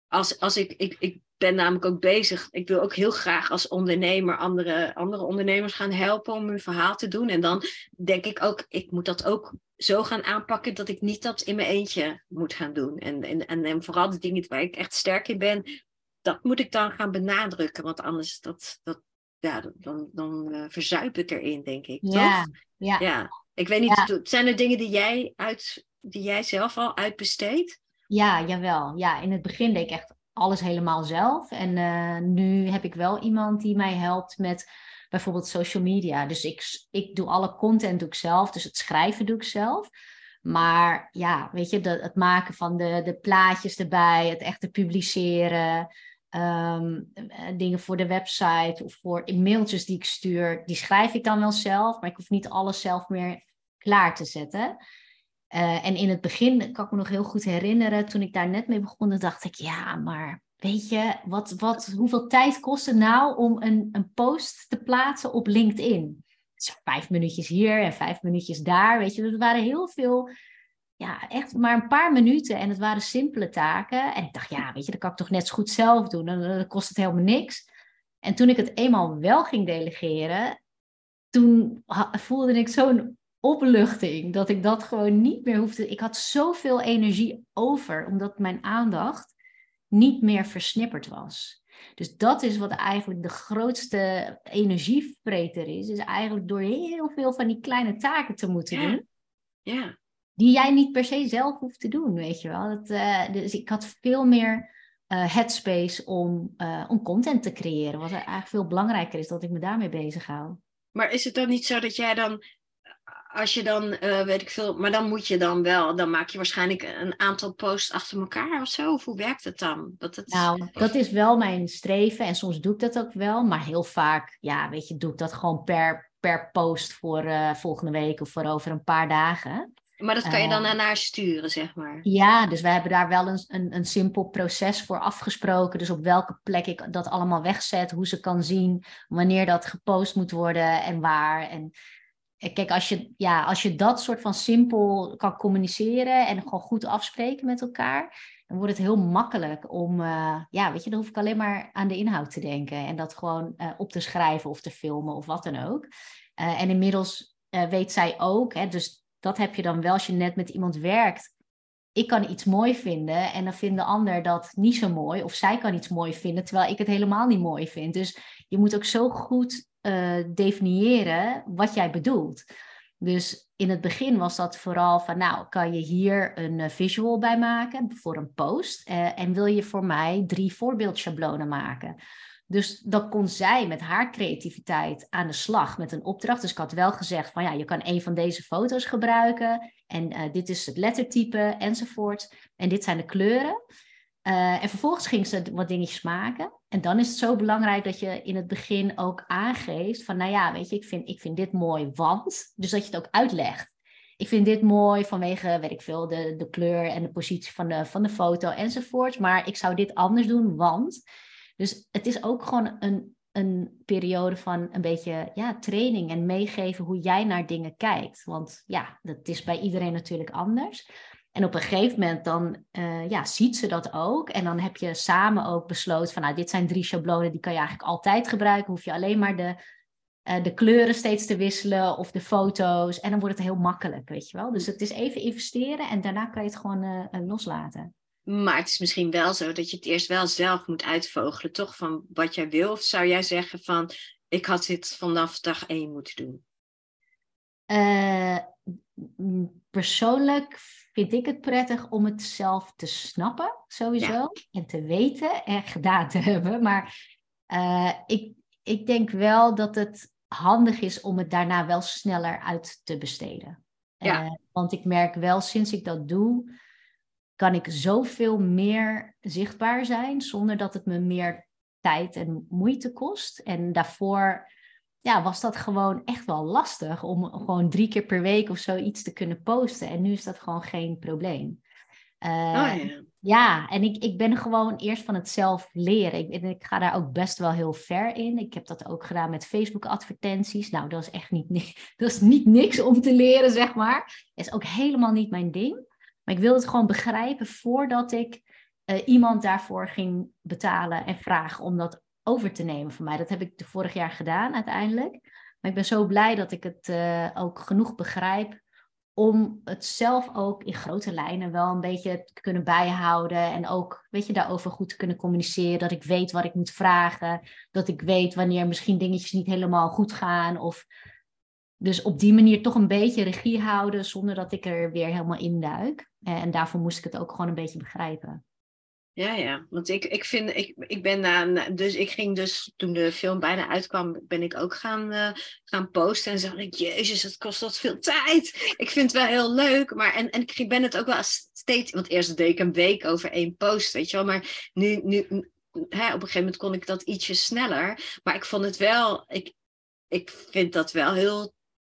[0.08, 2.48] als, als ik, ik, ik ben namelijk ook bezig.
[2.50, 6.96] Ik wil ook heel graag als ondernemer andere, andere ondernemers gaan helpen om hun verhaal
[6.96, 7.28] te doen.
[7.28, 7.62] En dan
[7.96, 11.56] denk ik ook, ik moet dat ook zo gaan aanpakken dat ik niet dat in
[11.56, 12.98] mijn eentje moet gaan doen.
[12.98, 15.62] En, en, en, en vooral de dingen waar ik echt sterk in ben,
[16.20, 17.84] dat moet ik dan gaan benadrukken.
[17.84, 19.00] Want anders dat, dat,
[19.38, 21.98] ja, dan, dan uh, verzuip ik erin, denk ik.
[22.02, 22.54] Ja, toch?
[22.76, 22.98] ja.
[23.00, 23.28] ja.
[23.54, 27.80] Ik weet niet, zijn er dingen die jij, uit, die jij zelf al uitbesteedt?
[28.06, 28.96] Ja, jawel.
[28.96, 31.50] Ja, in het begin deed ik echt alles helemaal zelf.
[31.50, 34.70] En uh, nu heb ik wel iemand die mij helpt met
[35.10, 36.26] bijvoorbeeld social media.
[36.26, 39.88] Dus ik, ik doe alle content doe ik zelf, dus het schrijven doe ik zelf.
[40.42, 45.88] Maar ja, weet je, de, het maken van de, de plaatjes erbij, het echte publiceren,
[46.28, 51.24] ehm, eh, dingen voor de website of voor mailtjes die ik stuur, die schrijf ik
[51.24, 53.44] dan wel zelf, maar ik hoef niet alles zelf meer
[53.78, 54.76] klaar te zetten.
[55.54, 58.48] Uh, en in het begin kan ik me nog heel goed herinneren, toen ik daar
[58.48, 62.96] net mee begon, dacht ik, ja, maar weet je, wat, wat, hoeveel tijd kost het
[62.96, 66.24] nou om een, een post te plaatsen op LinkedIn?
[66.54, 69.22] Dus vijf minuutjes hier en vijf minuutjes daar, weet je.
[69.22, 70.30] Dus er waren heel veel,
[70.96, 74.14] ja, echt maar een paar minuten en het waren simpele taken.
[74.14, 76.24] En ik dacht, ja, weet je, dat kan ik toch net zo goed zelf doen,
[76.24, 77.68] dan, dan kost het helemaal niks.
[78.18, 80.62] En toen ik het eenmaal wel ging delegeren,
[81.30, 85.88] toen voelde ik zo'n opluchting dat ik dat gewoon niet meer hoefde.
[85.88, 89.34] Ik had zoveel energie over, omdat mijn aandacht
[89.88, 91.62] niet meer versnipperd was.
[91.94, 95.88] Dus dat is wat eigenlijk de grootste energievreter is.
[95.88, 99.08] Is eigenlijk door heel veel van die kleine taken te moeten doen.
[99.62, 99.98] Ja.
[100.34, 102.68] Die jij niet per se zelf hoeft te doen, weet je wel.
[102.68, 104.70] Dat, uh, dus ik had veel meer
[105.08, 108.00] uh, headspace om, uh, om content te creëren.
[108.00, 110.54] Wat eigenlijk veel belangrijker is dat ik me daarmee bezig hou.
[110.90, 112.42] Maar is het dan niet zo dat jij dan
[113.32, 116.28] als je dan, uh, weet ik veel, maar dan moet je dan wel, dan maak
[116.28, 118.92] je waarschijnlijk een aantal posts achter elkaar of zo.
[118.92, 119.94] Of hoe werkt het dan?
[119.98, 120.32] Dat het...
[120.32, 123.82] Nou, dat is wel mijn streven en soms doe ik dat ook wel, maar heel
[123.82, 128.20] vaak, ja, weet je, doe ik dat gewoon per, per post voor uh, volgende week
[128.20, 129.74] of voor over een paar dagen.
[129.96, 131.98] Maar dat kan je dan uh, naar sturen, zeg maar.
[132.02, 135.78] Ja, dus we hebben daar wel een, een, een simpel proces voor afgesproken.
[135.78, 140.14] Dus op welke plek ik dat allemaal wegzet, hoe ze kan zien, wanneer dat gepost
[140.14, 141.48] moet worden en waar.
[141.48, 141.70] En
[142.50, 146.84] Kijk, als je, ja, als je dat soort van simpel kan communiceren en gewoon goed
[146.84, 148.16] afspreken met elkaar,
[148.46, 151.70] dan wordt het heel makkelijk om, uh, ja, weet je, dan hoef ik alleen maar
[151.72, 155.14] aan de inhoud te denken en dat gewoon uh, op te schrijven of te filmen
[155.14, 155.84] of wat dan ook.
[156.40, 160.12] Uh, en inmiddels weet zij ook, hè, dus dat heb je dan wel als je
[160.12, 161.34] net met iemand werkt.
[161.92, 165.22] Ik kan iets mooi vinden en dan vindt de ander dat niet zo mooi.
[165.22, 167.94] Of zij kan iets mooi vinden, terwijl ik het helemaal niet mooi vind.
[167.94, 168.18] Dus
[168.48, 172.44] je moet ook zo goed uh, definiëren wat jij bedoelt.
[172.98, 177.18] Dus in het begin was dat vooral van, nou, kan je hier een eh, visual
[177.18, 178.88] bij maken voor een post?
[178.88, 181.96] Uh, en wil je voor mij drie voorbeeldschablonen maken?
[182.46, 186.40] Dus dan kon zij met haar creativiteit aan de slag met een opdracht.
[186.40, 189.72] Dus ik had wel gezegd van ja, je kan een van deze foto's gebruiken.
[189.86, 192.50] En dit is het lettertype enzovoort.
[192.56, 193.62] En dit zijn de kleuren.
[194.22, 196.61] En vervolgens ging ze wat dingetjes maken.
[196.72, 200.30] En dan is het zo belangrijk dat je in het begin ook aangeeft van, nou
[200.30, 202.52] ja, weet je, ik vind, ik vind dit mooi, want.
[202.56, 203.74] Dus dat je het ook uitlegt.
[204.16, 207.68] Ik vind dit mooi vanwege, weet ik veel, de, de kleur en de positie van
[207.68, 209.18] de, van de foto enzovoort.
[209.18, 211.02] Maar ik zou dit anders doen, want.
[211.56, 216.84] Dus het is ook gewoon een, een periode van een beetje ja, training en meegeven
[216.84, 218.24] hoe jij naar dingen kijkt.
[218.24, 220.90] Want ja, dat is bij iedereen natuurlijk anders.
[221.32, 224.28] En op een gegeven moment dan uh, ja, ziet ze dat ook.
[224.28, 227.52] En dan heb je samen ook besloten van nou, dit zijn drie schablonen, die kan
[227.52, 228.72] je eigenlijk altijd gebruiken.
[228.72, 229.54] Hoef je alleen maar de,
[230.24, 233.00] uh, de kleuren steeds te wisselen of de foto's.
[233.00, 234.52] En dan wordt het heel makkelijk, weet je wel.
[234.52, 237.94] Dus het is even investeren en daarna kan je het gewoon uh, loslaten.
[238.22, 241.76] Maar het is misschien wel zo dat je het eerst wel zelf moet uitvogelen, toch?
[241.76, 242.72] Van wat jij wil.
[242.72, 243.90] Of zou jij zeggen van,
[244.28, 246.44] ik had dit vanaf dag één moeten doen?
[249.70, 250.58] persoonlijk
[250.92, 254.28] vind ik het prettig om het zelf te snappen, sowieso.
[254.50, 256.62] En te weten en gedaan te hebben.
[256.62, 257.08] Maar
[257.52, 258.32] uh, ik,
[258.62, 263.64] ik denk wel dat het handig is om het daarna wel sneller uit te besteden.
[263.96, 264.24] Ja.
[264.24, 266.60] Uh, want ik merk wel sinds ik dat doe,
[267.36, 271.48] kan ik zoveel meer zichtbaar zijn zonder dat het me meer
[271.80, 273.38] tijd en moeite kost.
[273.38, 274.50] En daarvoor
[275.02, 278.76] ja, was dat gewoon echt wel lastig om gewoon drie keer per week of zo
[278.76, 279.88] iets te kunnen posten.
[279.88, 281.60] En nu is dat gewoon geen probleem.
[282.26, 283.02] Uh, oh, ja.
[283.18, 283.68] ja.
[283.68, 286.30] en ik, ik ben gewoon eerst van het zelf leren.
[286.30, 288.38] Ik, ik ga daar ook best wel heel ver in.
[288.38, 290.70] Ik heb dat ook gedaan met Facebook-advertenties.
[290.70, 291.48] Nou, dat is echt niet,
[291.96, 293.98] dat is niet niks om te leren, zeg maar.
[294.34, 295.74] Dat is ook helemaal niet mijn ding.
[296.24, 298.42] Maar ik wilde het gewoon begrijpen voordat ik
[298.86, 303.16] uh, iemand daarvoor ging betalen en vragen om dat over te nemen voor mij.
[303.16, 305.20] Dat heb ik de vorig jaar gedaan uiteindelijk.
[305.60, 308.60] Maar ik ben zo blij dat ik het uh, ook genoeg begrijp
[309.14, 313.52] om het zelf ook in grote lijnen wel een beetje te kunnen bijhouden.
[313.52, 315.78] En ook, weet je, daarover goed te kunnen communiceren.
[315.78, 317.40] Dat ik weet wat ik moet vragen.
[317.70, 320.58] Dat ik weet wanneer misschien dingetjes niet helemaal goed gaan.
[320.58, 320.86] Of
[321.76, 325.38] dus op die manier toch een beetje regie houden zonder dat ik er weer helemaal
[325.38, 326.10] induik.
[326.22, 328.44] En daarvoor moest ik het ook gewoon een beetje begrijpen.
[329.14, 329.66] Ja, ja.
[329.70, 333.40] Want ik, ik vind, ik, ik ben na, dus ik ging dus, toen de film
[333.40, 335.30] bijna uitkwam, ben ik ook gaan, uh,
[335.64, 336.32] gaan posten.
[336.32, 338.74] En zeg ik, jezus, het kost wat veel tijd.
[338.76, 339.94] Ik vind het wel heel leuk.
[339.94, 343.04] Maar, en, en ik ben het ook wel steeds, want eerst deed ik een week
[343.04, 344.26] over één post, weet je wel.
[344.26, 345.26] Maar nu, nu
[345.88, 348.18] hè, op een gegeven moment kon ik dat ietsje sneller.
[348.22, 349.52] Maar ik vond het wel, ik,
[350.08, 351.54] ik vind dat wel heel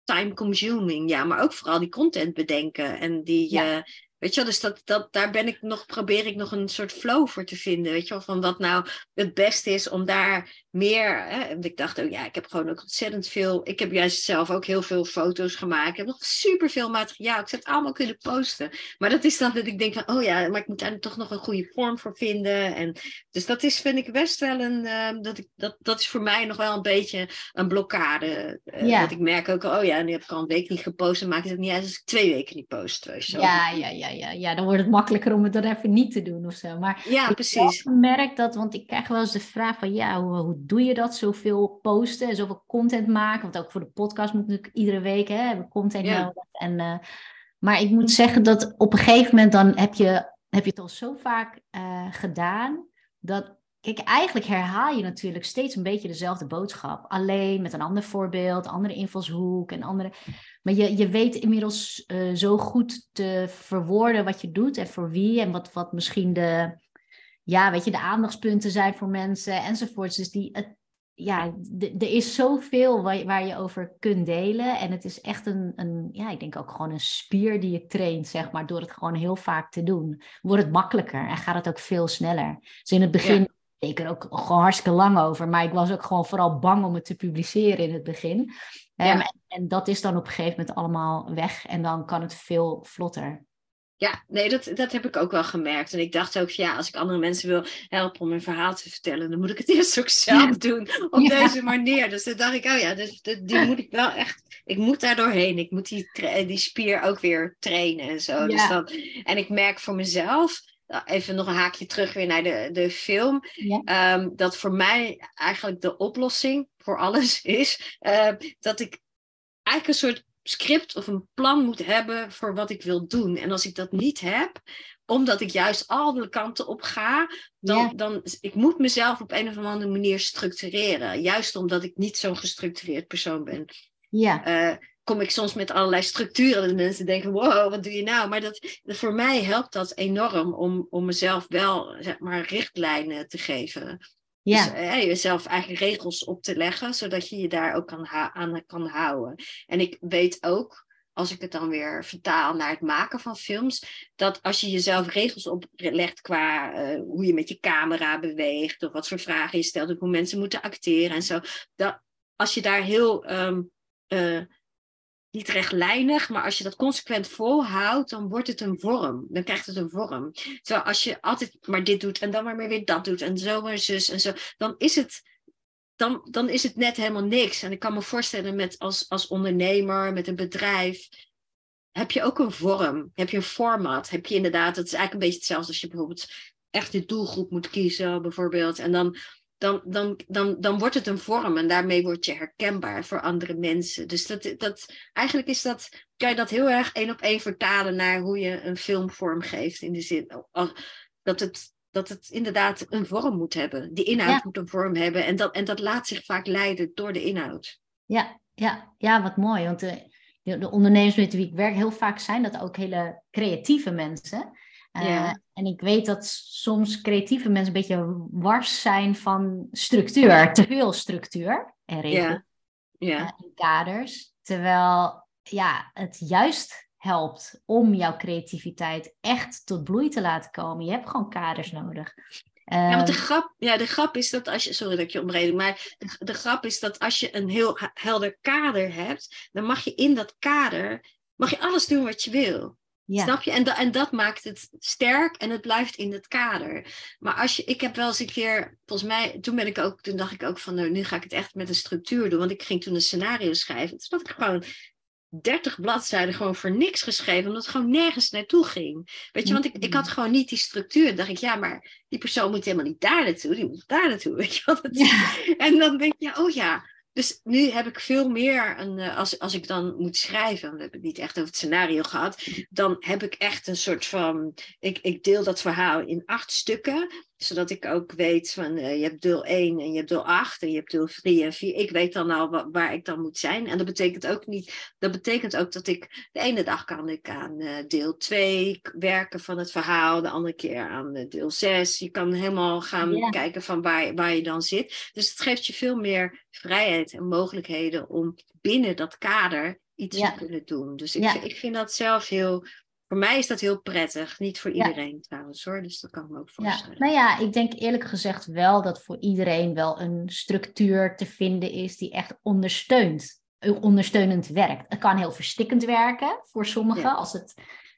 [0.05, 1.11] time consuming.
[1.11, 3.53] Ja, maar ook vooral die content bedenken en die...
[3.53, 3.77] Ja.
[3.77, 3.83] Uh,
[4.23, 6.93] Weet je wel, dus dat, dat, daar ben ik nog, probeer ik nog een soort
[6.93, 7.93] flow voor te vinden.
[7.93, 11.25] Weet je wel, van wat nou het beste is om daar meer.
[11.27, 11.57] Hè?
[11.61, 13.61] Ik dacht, oh ja, ik heb gewoon ook ontzettend veel.
[13.65, 15.89] Ik heb juist zelf ook heel veel foto's gemaakt.
[15.89, 17.41] Ik heb nog super veel materiaal.
[17.41, 18.71] Ik zou het allemaal kunnen posten.
[18.99, 21.17] Maar dat is dan dat ik denk van, oh ja, maar ik moet daar toch
[21.17, 22.75] nog een goede vorm voor vinden.
[22.75, 22.97] En,
[23.31, 24.85] dus dat is, vind ik best wel een.
[24.85, 28.61] Uh, dat, ik, dat, dat is voor mij nog wel een beetje een blokkade.
[28.65, 29.01] Uh, ja.
[29.01, 31.23] Dat ik merk ook, oh ja, nu heb ik al een week niet gepost.
[31.23, 33.05] En maakt het niet uit als ik twee weken niet post.
[33.05, 36.13] Je Ja, ja, ja ja, ja, dan wordt het makkelijker om het dan even niet
[36.13, 36.79] te doen of zo.
[36.79, 37.81] Maar ja, precies.
[37.81, 40.83] Ik merk dat, want ik krijg wel eens de vraag van, ja, hoe, hoe doe
[40.83, 41.15] je dat?
[41.15, 43.43] Zoveel posten en zoveel content maken.
[43.43, 46.45] Want ook voor de podcast moet natuurlijk iedere week hè, hebben content nodig.
[46.53, 46.99] En, uh,
[47.59, 50.79] maar ik moet zeggen dat op een gegeven moment dan heb je, heb je het
[50.79, 52.87] al zo vaak uh, gedaan,
[53.19, 57.05] dat Kijk, eigenlijk herhaal je natuurlijk steeds een beetje dezelfde boodschap.
[57.09, 60.13] Alleen met een ander voorbeeld, andere invalshoek en andere.
[60.63, 65.11] Maar je, je weet inmiddels uh, zo goed te verwoorden wat je doet en voor
[65.11, 66.77] wie en wat, wat misschien de,
[67.43, 70.17] ja, weet je, de aandachtspunten zijn voor mensen enzovoorts.
[70.17, 70.77] Dus die, het,
[71.15, 74.79] ja, er is zoveel waar, waar je over kunt delen.
[74.79, 77.87] En het is echt een, een, ja, ik denk ook gewoon een spier die je
[77.87, 80.23] traint, zeg maar, door het gewoon heel vaak te doen.
[80.41, 82.59] Wordt het makkelijker en gaat het ook veel sneller.
[82.61, 83.49] Dus in het begin
[83.89, 85.49] ik er ook gewoon hartstikke lang over.
[85.49, 88.53] Maar ik was ook gewoon vooral bang om het te publiceren in het begin.
[88.95, 89.13] Ja.
[89.13, 91.67] en, en, dat is dan op een gegeven moment allemaal weg.
[91.67, 93.45] En dan kan het veel vlotter.
[94.03, 95.93] Ja, nee, dat, dat heb ik ook wel gemerkt.
[95.93, 98.91] En ik dacht ook, ja, als ik andere mensen wil helpen om een verhaal te
[98.91, 102.11] vertellen, dan moet ik het eerst ook zelf doen op deze manier.
[102.11, 105.17] Dus dan dacht ik, oh ja, dus, die moet ik wel echt, ik moet daar
[105.17, 105.59] doorheen.
[105.59, 106.11] Ik moet die,
[106.47, 108.47] die spier ook weer trainen en zo.
[108.47, 108.89] Dus dan,
[109.23, 110.61] en ik merk voor mezelf,
[111.05, 113.41] even nog een haakje terug weer naar de, de film.
[113.85, 118.29] Ehm, dat voor mij eigenlijk de oplossing voor alles is uh,
[118.61, 119.01] dat ik
[119.63, 123.37] eigenlijk een soort script of een plan moet hebben voor wat ik wil doen.
[123.37, 124.61] En als ik dat niet heb,
[125.07, 127.29] omdat ik juist alle kanten op ga,
[127.59, 131.23] dan, dan ik moet mezelf op een of andere manier structureren.
[131.23, 133.65] Juist omdat ik niet zo'n gestructureerd persoon ben.
[134.09, 134.71] Ja.
[134.71, 138.29] Uh, kom ik soms met allerlei structuren en mensen denken, wow, wat doe je nou?
[138.29, 143.39] Maar dat, voor mij helpt dat enorm om, om mezelf wel, zeg maar, richtlijnen te
[143.39, 143.99] geven.
[144.43, 144.65] Ja.
[144.65, 148.67] Dus, eh, jezelf eigen regels op te leggen, zodat je je daar ook aan, aan
[148.67, 149.35] kan houden.
[149.67, 154.09] En ik weet ook, als ik het dan weer vertaal naar het maken van films,
[154.15, 158.93] dat als je jezelf regels oplegt qua uh, hoe je met je camera beweegt, of
[158.93, 161.41] wat voor vragen je stelt, of hoe mensen moeten acteren en zo,
[161.75, 162.01] dat
[162.37, 163.71] als je daar heel um,
[164.09, 164.41] uh,
[165.33, 169.27] niet rechtlijnig, maar als je dat consequent volhoudt, dan wordt het een vorm.
[169.29, 170.33] Dan krijgt het een vorm.
[170.63, 173.63] Terwijl als je altijd maar dit doet en dan maar weer dat doet en zo
[173.63, 175.23] maar zus en zo, dan is het,
[175.97, 177.63] dan, dan is het net helemaal niks.
[177.63, 181.09] En ik kan me voorstellen met als, als ondernemer, met een bedrijf,
[181.91, 185.13] heb je ook een vorm, heb je een format, heb je inderdaad, het is eigenlijk
[185.13, 186.27] een beetje hetzelfde als je bijvoorbeeld
[186.71, 188.79] echt de doelgroep moet kiezen, bijvoorbeeld.
[188.79, 189.17] En dan
[189.63, 193.55] dan, dan, dan, dan wordt het een vorm en daarmee word je herkenbaar voor andere
[193.55, 194.09] mensen.
[194.09, 197.97] Dus dat, dat, eigenlijk is dat, kan je dat heel erg één op één vertalen
[197.97, 199.83] naar hoe je een film vormgeeft.
[199.83, 200.33] In de zin
[201.23, 203.95] dat het, dat het inderdaad een vorm moet hebben.
[203.95, 207.13] Die inhoud moet een vorm hebben en dat, en dat laat zich vaak leiden door
[207.13, 207.81] de inhoud.
[208.05, 209.65] Ja, ja, ja wat mooi.
[209.65, 210.09] Want de,
[210.43, 214.59] de ondernemers met wie ik werk heel vaak zijn dat ook hele creatieve mensen.
[214.93, 220.67] Uh, en ik weet dat soms creatieve mensen een beetje wars zijn van structuur, te
[220.67, 222.41] veel structuur en regels
[222.99, 223.09] ja.
[223.09, 223.35] ja.
[223.39, 224.33] en kaders.
[224.43, 230.85] Terwijl ja, het juist helpt om jouw creativiteit echt tot bloei te laten komen.
[230.85, 232.15] Je hebt gewoon kaders nodig.
[232.65, 235.11] Ja, maar de ehm, grap, ja, de grap is dat als je, sorry dat ik
[235.11, 239.49] je omreden, maar de, de grap is dat als je een heel helder kader hebt,
[239.53, 242.77] dan mag je in dat kader, mag je alles doen wat je wil.
[243.21, 243.51] Snap je?
[243.51, 246.87] En, en dat maakt het sterk en het blijft in het kader.
[247.19, 250.01] Maar als je, ik heb wel eens een keer, volgens mij, toen ben ik ook,
[250.01, 252.39] toen dacht ik ook van, nou, nu ga ik het echt met een structuur doen.
[252.39, 253.99] Want ik ging toen een scenario schrijven.
[253.99, 254.65] Toen had ik gewoon
[255.41, 259.29] 30 bladzijden gewoon voor niks geschreven, omdat het gewoon nergens naartoe ging.
[259.33, 261.07] Weet je, want ik, ik had gewoon niet die structuur.
[261.07, 264.09] Dan dacht ik, ja, maar die persoon moet helemaal niet daar naartoe, die moet daar
[264.09, 264.35] naartoe.
[264.43, 264.81] Weet je wat?
[265.57, 269.39] En dan denk je, oh ja, dus nu heb ik veel meer, een, eh, als,
[269.39, 272.97] als ik dan moet schrijven, we hebben het niet echt over het scenario gehad, dan
[272.99, 277.13] heb ik echt een soort van, ik, ik deel dat verhaal in acht stukken
[277.43, 280.63] zodat ik ook weet van uh, je hebt deel 1 en je hebt deel 8
[280.63, 281.75] en je hebt deel 3 en 4.
[281.75, 283.67] Ik weet dan al waar ik dan moet zijn.
[283.67, 287.29] En dat betekent ook niet, dat betekent ook dat ik de ene dag kan ik
[287.29, 291.99] aan uh, deel 2 werken van het verhaal, de andere keer aan uh, deel 6.
[291.99, 295.11] Je kan helemaal gaan kijken van waar, waar je dan zit.
[295.13, 300.33] Dus het geeft je veel meer vrijheid en mogelijkheden om binnen dat kader iets te
[300.37, 300.97] kunnen doen.
[300.97, 302.67] Dus ik, ik vind dat zelf heel
[303.13, 304.39] voor mij is dat heel prettig.
[304.39, 305.83] Niet voor iedereen trouwens hoor.
[305.83, 306.97] Dus dat kan ik me ook voorstellen.
[306.99, 307.05] Ja.
[307.05, 311.71] Nou ja, ik denk eerlijk gezegd wel dat voor iedereen wel een structuur te vinden
[311.71, 313.43] is die echt ondersteunt.
[313.81, 314.85] Ondersteunend werkt.
[314.89, 317.55] Het kan heel verstikkend werken voor sommigen als het,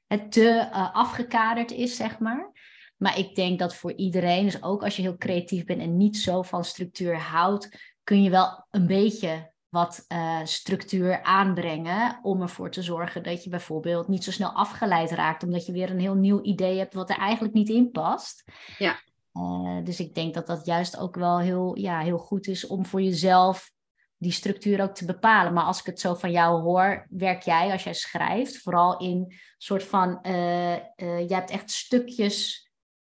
[0.06, 2.52] het te uh, afgekaderd is, zeg maar.
[2.96, 6.16] Maar ik denk dat voor iedereen, dus ook als je heel creatief bent en niet
[6.16, 12.70] zo van structuur houdt, kun je wel een beetje wat uh, structuur aanbrengen om ervoor
[12.70, 16.14] te zorgen dat je bijvoorbeeld niet zo snel afgeleid raakt, omdat je weer een heel
[16.14, 18.45] nieuw idee hebt wat er eigenlijk niet in past.
[18.79, 19.01] Ja.
[19.33, 22.87] Uh, dus ik denk dat dat juist ook wel heel, ja, heel goed is om
[22.87, 23.70] voor jezelf
[24.16, 25.53] die structuur ook te bepalen.
[25.53, 29.35] Maar als ik het zo van jou hoor, werk jij als jij schrijft vooral in
[29.59, 32.63] soort van, uh, je hebt echt stukjes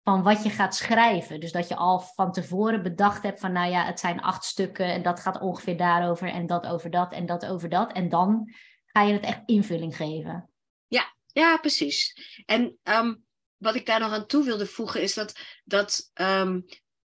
[0.04, 1.40] van wat je gaat schrijven.
[1.40, 4.86] Dus dat je al van tevoren bedacht hebt van, nou ja, het zijn acht stukken
[4.86, 7.92] en dat gaat ongeveer daarover en dat over dat en dat over dat.
[7.92, 8.54] En dan
[8.86, 10.50] ga je het echt invulling geven.
[10.88, 12.16] Ja, ja, precies.
[12.46, 13.16] En ehm,
[13.58, 16.66] wat ik daar nog aan toe wilde voegen is dat, dat um,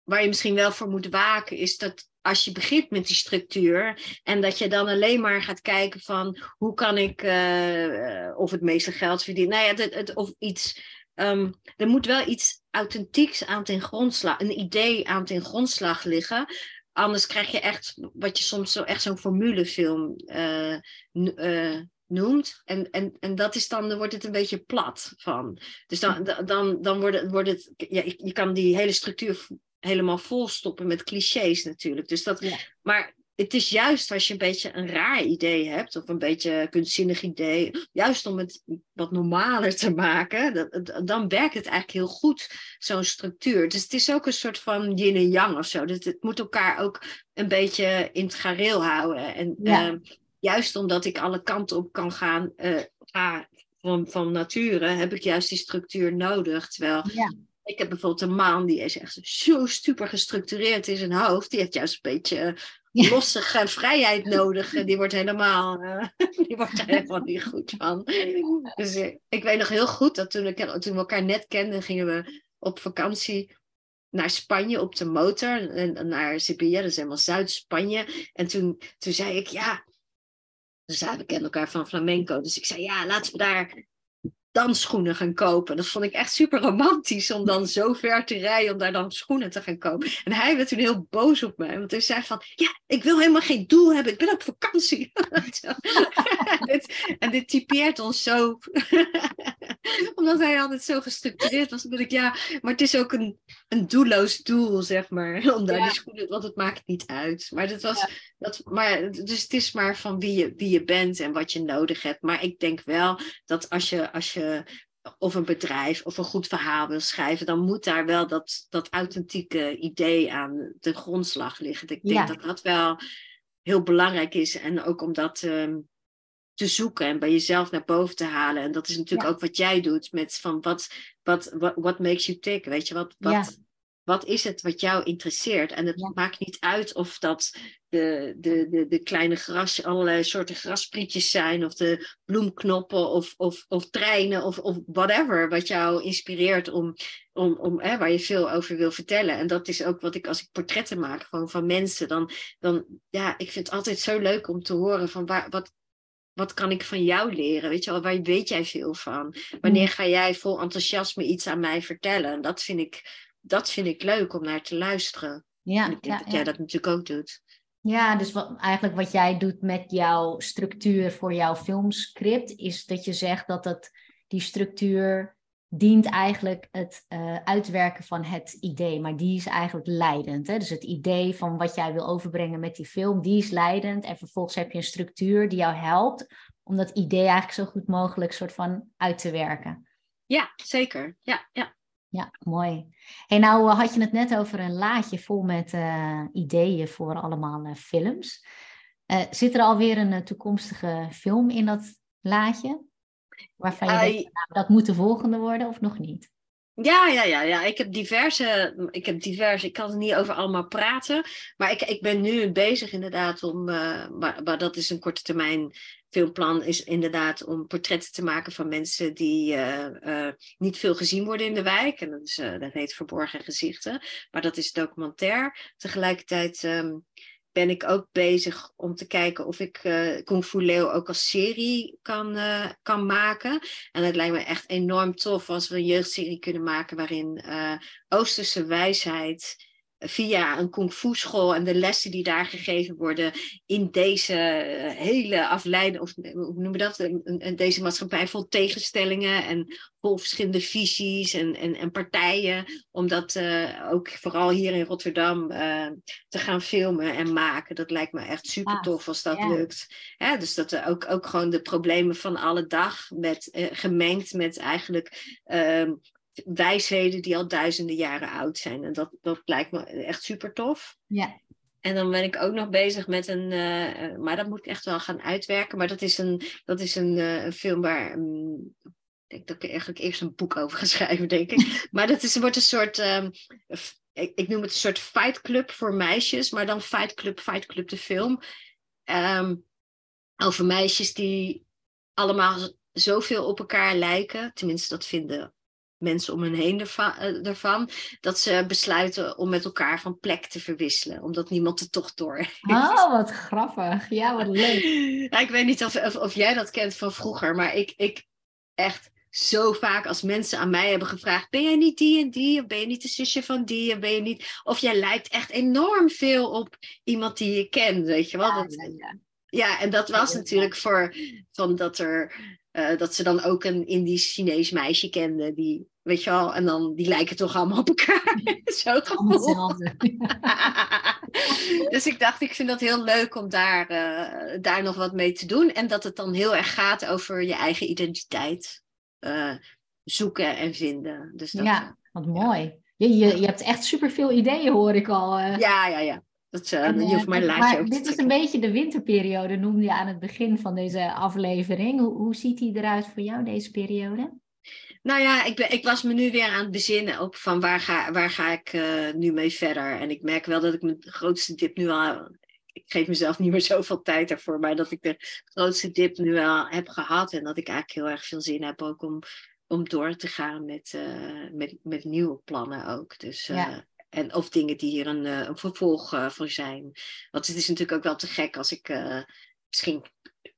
[0.03, 4.03] waar je misschien wel voor moet waken, is dat als je begint met die structuur
[4.22, 8.61] en dat je dan alleen maar gaat kijken van hoe kan ik uh, of het
[8.61, 13.64] meeste geld verdienen, nou ja, het, of iets Um, er moet wel iets authentieks aan
[13.64, 16.47] ten grondslag, een idee aan ten grondslag liggen.
[16.93, 20.77] Anders krijg je echt wat je soms zo echt zo'n formulefilm uh,
[21.12, 22.62] uh, noemt.
[22.64, 25.59] En, en, en dat is dan, dan wordt het een beetje plat van.
[25.87, 29.47] Dus dan, dan, dan wordt het, wordt het ja, je kan die hele structuur
[29.79, 32.09] helemaal volstoppen met clichés natuurlijk.
[32.09, 32.45] Dus dat,
[32.83, 36.53] Maar het is juist als je een beetje een raar idee hebt, of een beetje
[36.53, 38.62] een kunstzinnig idee, juist om het
[38.93, 40.70] wat normaler te maken,
[41.05, 43.68] dan werkt het eigenlijk heel goed, zo'n structuur.
[43.68, 45.84] Dus het is ook een soort van yin en yang of zo.
[45.84, 47.03] Dus het moet elkaar ook
[47.34, 49.34] een beetje in het gareel houden.
[49.34, 49.99] En, ehm,
[50.39, 53.41] juist omdat ik alle kanten op kan gaan uh,
[53.80, 56.68] van, van nature, heb ik juist die structuur nodig.
[56.68, 57.32] Terwijl ja.
[57.64, 61.51] ik heb bijvoorbeeld een man die is echt zo super gestructureerd in zijn hoofd.
[61.51, 62.57] Die heeft juist een beetje.
[62.97, 64.71] Losse vrijheid nodig.
[64.71, 66.07] Die wordt helemaal, uh,
[66.47, 68.05] die wordt helemaal niet goed van.
[68.75, 68.97] Dus
[69.29, 72.43] ik weet nog heel goed dat toen, ik, toen we elkaar net kenden, gingen we
[72.59, 73.57] op vakantie
[74.11, 75.71] naar Spanje op de motor.
[75.71, 78.29] En naar Sevilla, dat is helemaal Zuid-Spanje.
[78.33, 79.85] En toen, toen zei ik, ja,
[80.85, 82.41] dus we kennen elkaar van flamenco.
[82.41, 83.87] Dus ik zei, ja, laten we daar
[84.57, 85.77] dansschoenen gaan kopen.
[85.77, 89.13] Dat vond ik echt super romantisch om dan zo ver te rijden om daar dan
[89.13, 90.09] schoenen te gaan kopen.
[90.25, 93.19] En hij werd toen heel boos op mij, want hij zei van, ja, ik wil
[93.19, 95.13] helemaal geen doel hebben, ik ben op vakantie.
[97.19, 98.59] en dit typeert ons zo,
[100.15, 101.83] omdat hij altijd zo gestructureerd was.
[101.83, 103.39] Dan ik, ja, maar het is ook een,
[103.69, 107.51] een doelloos doel, zeg maar, om daar die schoenen, want het maakt niet uit.
[107.55, 108.07] Maar, dat was,
[108.39, 111.63] dat, maar dus het is maar van wie je, wie je bent en wat je
[111.63, 112.23] nodig hebt.
[112.23, 114.46] Maar ik denk wel dat als je, als je
[115.19, 118.89] of een bedrijf of een goed verhaal wil schrijven, dan moet daar wel dat, dat
[118.91, 121.89] authentieke idee aan de grondslag liggen.
[121.89, 122.99] Ik denk dat dat wel
[123.63, 124.57] heel belangrijk is.
[124.59, 125.79] En ook om dat ehm,
[126.55, 128.63] te zoeken en bij jezelf naar boven te halen.
[128.63, 130.89] En dat is natuurlijk ook wat jij doet met van wat,
[131.23, 132.65] wat, what, makes you tick?
[132.65, 133.59] Weet je, wat, wat,
[134.07, 135.73] wat is het wat jou interesseert?
[135.73, 137.51] En het maakt niet uit of dat
[137.89, 143.65] de, de, de, de kleine gras, allerlei soorten grasprietjes zijn, of de bloemknoppen, of, of,
[143.69, 146.95] of treinen, of, of whatever, wat jou inspireert om,
[147.33, 149.39] om, om hè, waar je veel over wil vertellen.
[149.39, 152.85] En dat is ook wat ik als ik portretten maak van, van mensen, dan, dan
[153.11, 155.73] ja, ik vind het altijd zo leuk om te horen van waar, wat,
[156.33, 157.71] wat kan ik van jou leren?
[157.71, 159.35] Weet je wel, waar weet jij veel van?
[159.61, 162.43] Wanneer ga jij vol enthousiasme iets aan mij vertellen?
[162.43, 165.45] Dat vind ik dat vind ik leuk om naar te luisteren.
[165.63, 167.41] Ja, en ik denk dat jij dat natuurlijk ook doet.
[167.81, 173.05] Ja, dus wat, eigenlijk wat jij doet met jouw structuur voor jouw filmscript, is dat
[173.05, 173.91] je zegt dat het,
[174.27, 175.37] die structuur
[175.69, 180.47] dient eigenlijk het uh, uitwerken van het idee, maar die is eigenlijk leidend.
[180.47, 180.59] Hè?
[180.59, 184.05] Dus het idee van wat jij wil overbrengen met die film, die is leidend.
[184.05, 186.27] En vervolgens heb je een structuur die jou helpt
[186.63, 189.89] om dat idee eigenlijk zo goed mogelijk soort van uit te werken.
[190.25, 191.17] Ja, zeker.
[191.23, 191.76] Ja, ja.
[192.09, 192.87] Ja, mooi.
[193.27, 197.21] Hey, nou eh, had je het net over een laadje vol met uh, ideeën voor
[197.21, 198.47] allemaal uh, films.
[199.31, 202.85] zit er alweer een toekomstige film in dat laadje?
[203.57, 206.35] Waarvan je denkt, nou, dat moet de volgende worden of nog niet?
[206.83, 207.64] Ja, ja, ja, ja.
[207.64, 208.74] Ik heb diverse.
[208.91, 209.66] Ik heb diverse.
[209.66, 211.24] Ik kan er niet over allemaal praten.
[211.57, 213.64] Maar ik, ik ben nu bezig inderdaad om.
[213.64, 215.72] maar, maar dat is een korte termijn
[216.16, 221.47] filmplan is inderdaad om portretten te maken van mensen die uh, niet veel gezien worden
[221.47, 222.01] in de wijk.
[222.01, 224.03] En dat, is, uh, dat heet Verborgen Gezichten.
[224.31, 225.72] Maar dat is documentair.
[225.77, 227.05] Tegelijkertijd um,
[227.57, 229.81] ben ik ook bezig om te kijken of ik
[230.25, 232.39] Kung Fu Leo ook als serie kan,
[232.83, 233.61] kan maken.
[233.93, 237.45] En het lijkt me echt enorm tof als we een jeugdserie kunnen maken waarin
[238.09, 239.57] Oosterse wijsheid
[239.99, 243.33] via een kung fu school en de lessen die daar gegeven worden
[243.67, 249.45] in deze eh, hele afleiding, of hoe noemen we dat, een, deze maatschappij vol tegenstellingen
[249.45, 249.67] en
[250.01, 255.51] vol verschillende visies en, en, en partijen, om dat uh, ook vooral hier in Rotterdam
[255.51, 255.91] uh,
[256.29, 257.75] te gaan filmen en maken.
[257.75, 259.87] Dat lijkt me echt super ah, tof als dat lukt.
[260.17, 264.33] Ja, dus dat er ook, ook gewoon de problemen van alle dag met, uh, gemengd
[264.33, 265.91] met eigenlijk uh,
[266.45, 268.84] wijsheden die al duizenden jaren oud zijn.
[268.84, 270.97] En dat, dat lijkt me echt super tof.
[271.07, 271.41] Ja.
[271.80, 274.84] En dan ben ik ook nog bezig met een, uh, maar dat moet ik echt
[274.84, 275.78] wel gaan uitwerken.
[275.78, 278.93] Maar dat is een, dat is een, uh, een film waar, um, ik
[279.26, 281.89] denk dat ik eigenlijk eerst een boek over ga schrijven, denk ik.
[281.91, 283.30] maar dat is, wordt een soort, um,
[284.12, 287.66] ik, ik, noem het een soort fight club voor meisjes, maar dan fight club, fight
[287.66, 288.41] club de film.
[289.05, 289.64] Um,
[290.37, 291.64] over meisjes die
[292.14, 294.51] allemaal zoveel op elkaar lijken.
[294.55, 295.55] Tenminste, dat vinden
[295.99, 300.61] mensen om hen heen ervan, eh, dat ze besluiten om met elkaar van plek te
[300.61, 302.59] verwisselen, omdat niemand het toch door heeft.
[302.63, 304.11] Oh, wat grappig.
[304.11, 304.85] Ja, wat leuk.
[305.31, 308.27] Ja, ik weet niet of, of, of, jij dat kent van vroeger, maar ik, ik
[308.75, 312.61] echt zo vaak als mensen aan mij hebben gevraagd: ben jij niet die en die?
[312.61, 313.93] Of ben je niet de zusje van die?
[313.93, 314.61] Of ben je niet.
[314.65, 318.49] Of jij lijkt echt enorm veel op iemand die je kent, weet je wel?
[318.49, 319.19] Ja, dat, ja, ja.
[319.57, 321.15] En dat was natuurlijk voor
[321.51, 322.35] van dat er
[322.77, 325.55] uh, dat ze dan ook een Indisch Chinees meisje kenden.
[325.55, 328.41] Die, weet je wel, en dan die lijken toch allemaal op elkaar.
[328.65, 329.01] Zo
[331.91, 335.33] dus ik dacht, ik vind dat heel leuk om daar, uh, daar nog wat mee
[335.33, 335.73] te doen.
[335.73, 338.83] En dat het dan heel erg gaat over je eigen identiteit
[339.21, 339.55] uh,
[340.05, 341.33] zoeken en vinden.
[341.35, 342.85] Dus dat, ja, wat mooi.
[342.97, 345.39] Je, je, je hebt echt superveel ideeën, hoor ik al.
[345.39, 346.23] Ja, ja, ja.
[346.57, 349.57] Dat, uh, en, je hoeft maar een laadje maar Dit is een beetje de winterperiode,
[349.57, 352.01] noemde je aan het begin van deze aflevering.
[352.01, 354.33] Hoe, hoe ziet die eruit voor jou, deze periode?
[355.03, 357.81] Nou ja, ik, ben, ik was me nu weer aan het bezinnen op van waar
[357.81, 360.01] ga, waar ga ik uh, nu mee verder.
[360.01, 362.29] En ik merk wel dat ik mijn grootste dip nu al...
[362.73, 366.39] Ik geef mezelf niet meer zoveel tijd daarvoor, maar dat ik de grootste dip nu
[366.39, 367.33] al heb gehad.
[367.33, 369.19] En dat ik eigenlijk heel erg veel zin heb ook om,
[369.67, 373.19] om door te gaan met, uh, met, met nieuwe plannen ook.
[373.19, 373.87] Dus, ja.
[374.17, 376.83] En, of dingen die hier een, een vervolg voor zijn.
[377.31, 378.89] Want het is natuurlijk ook wel te gek als ik
[379.69, 380.07] misschien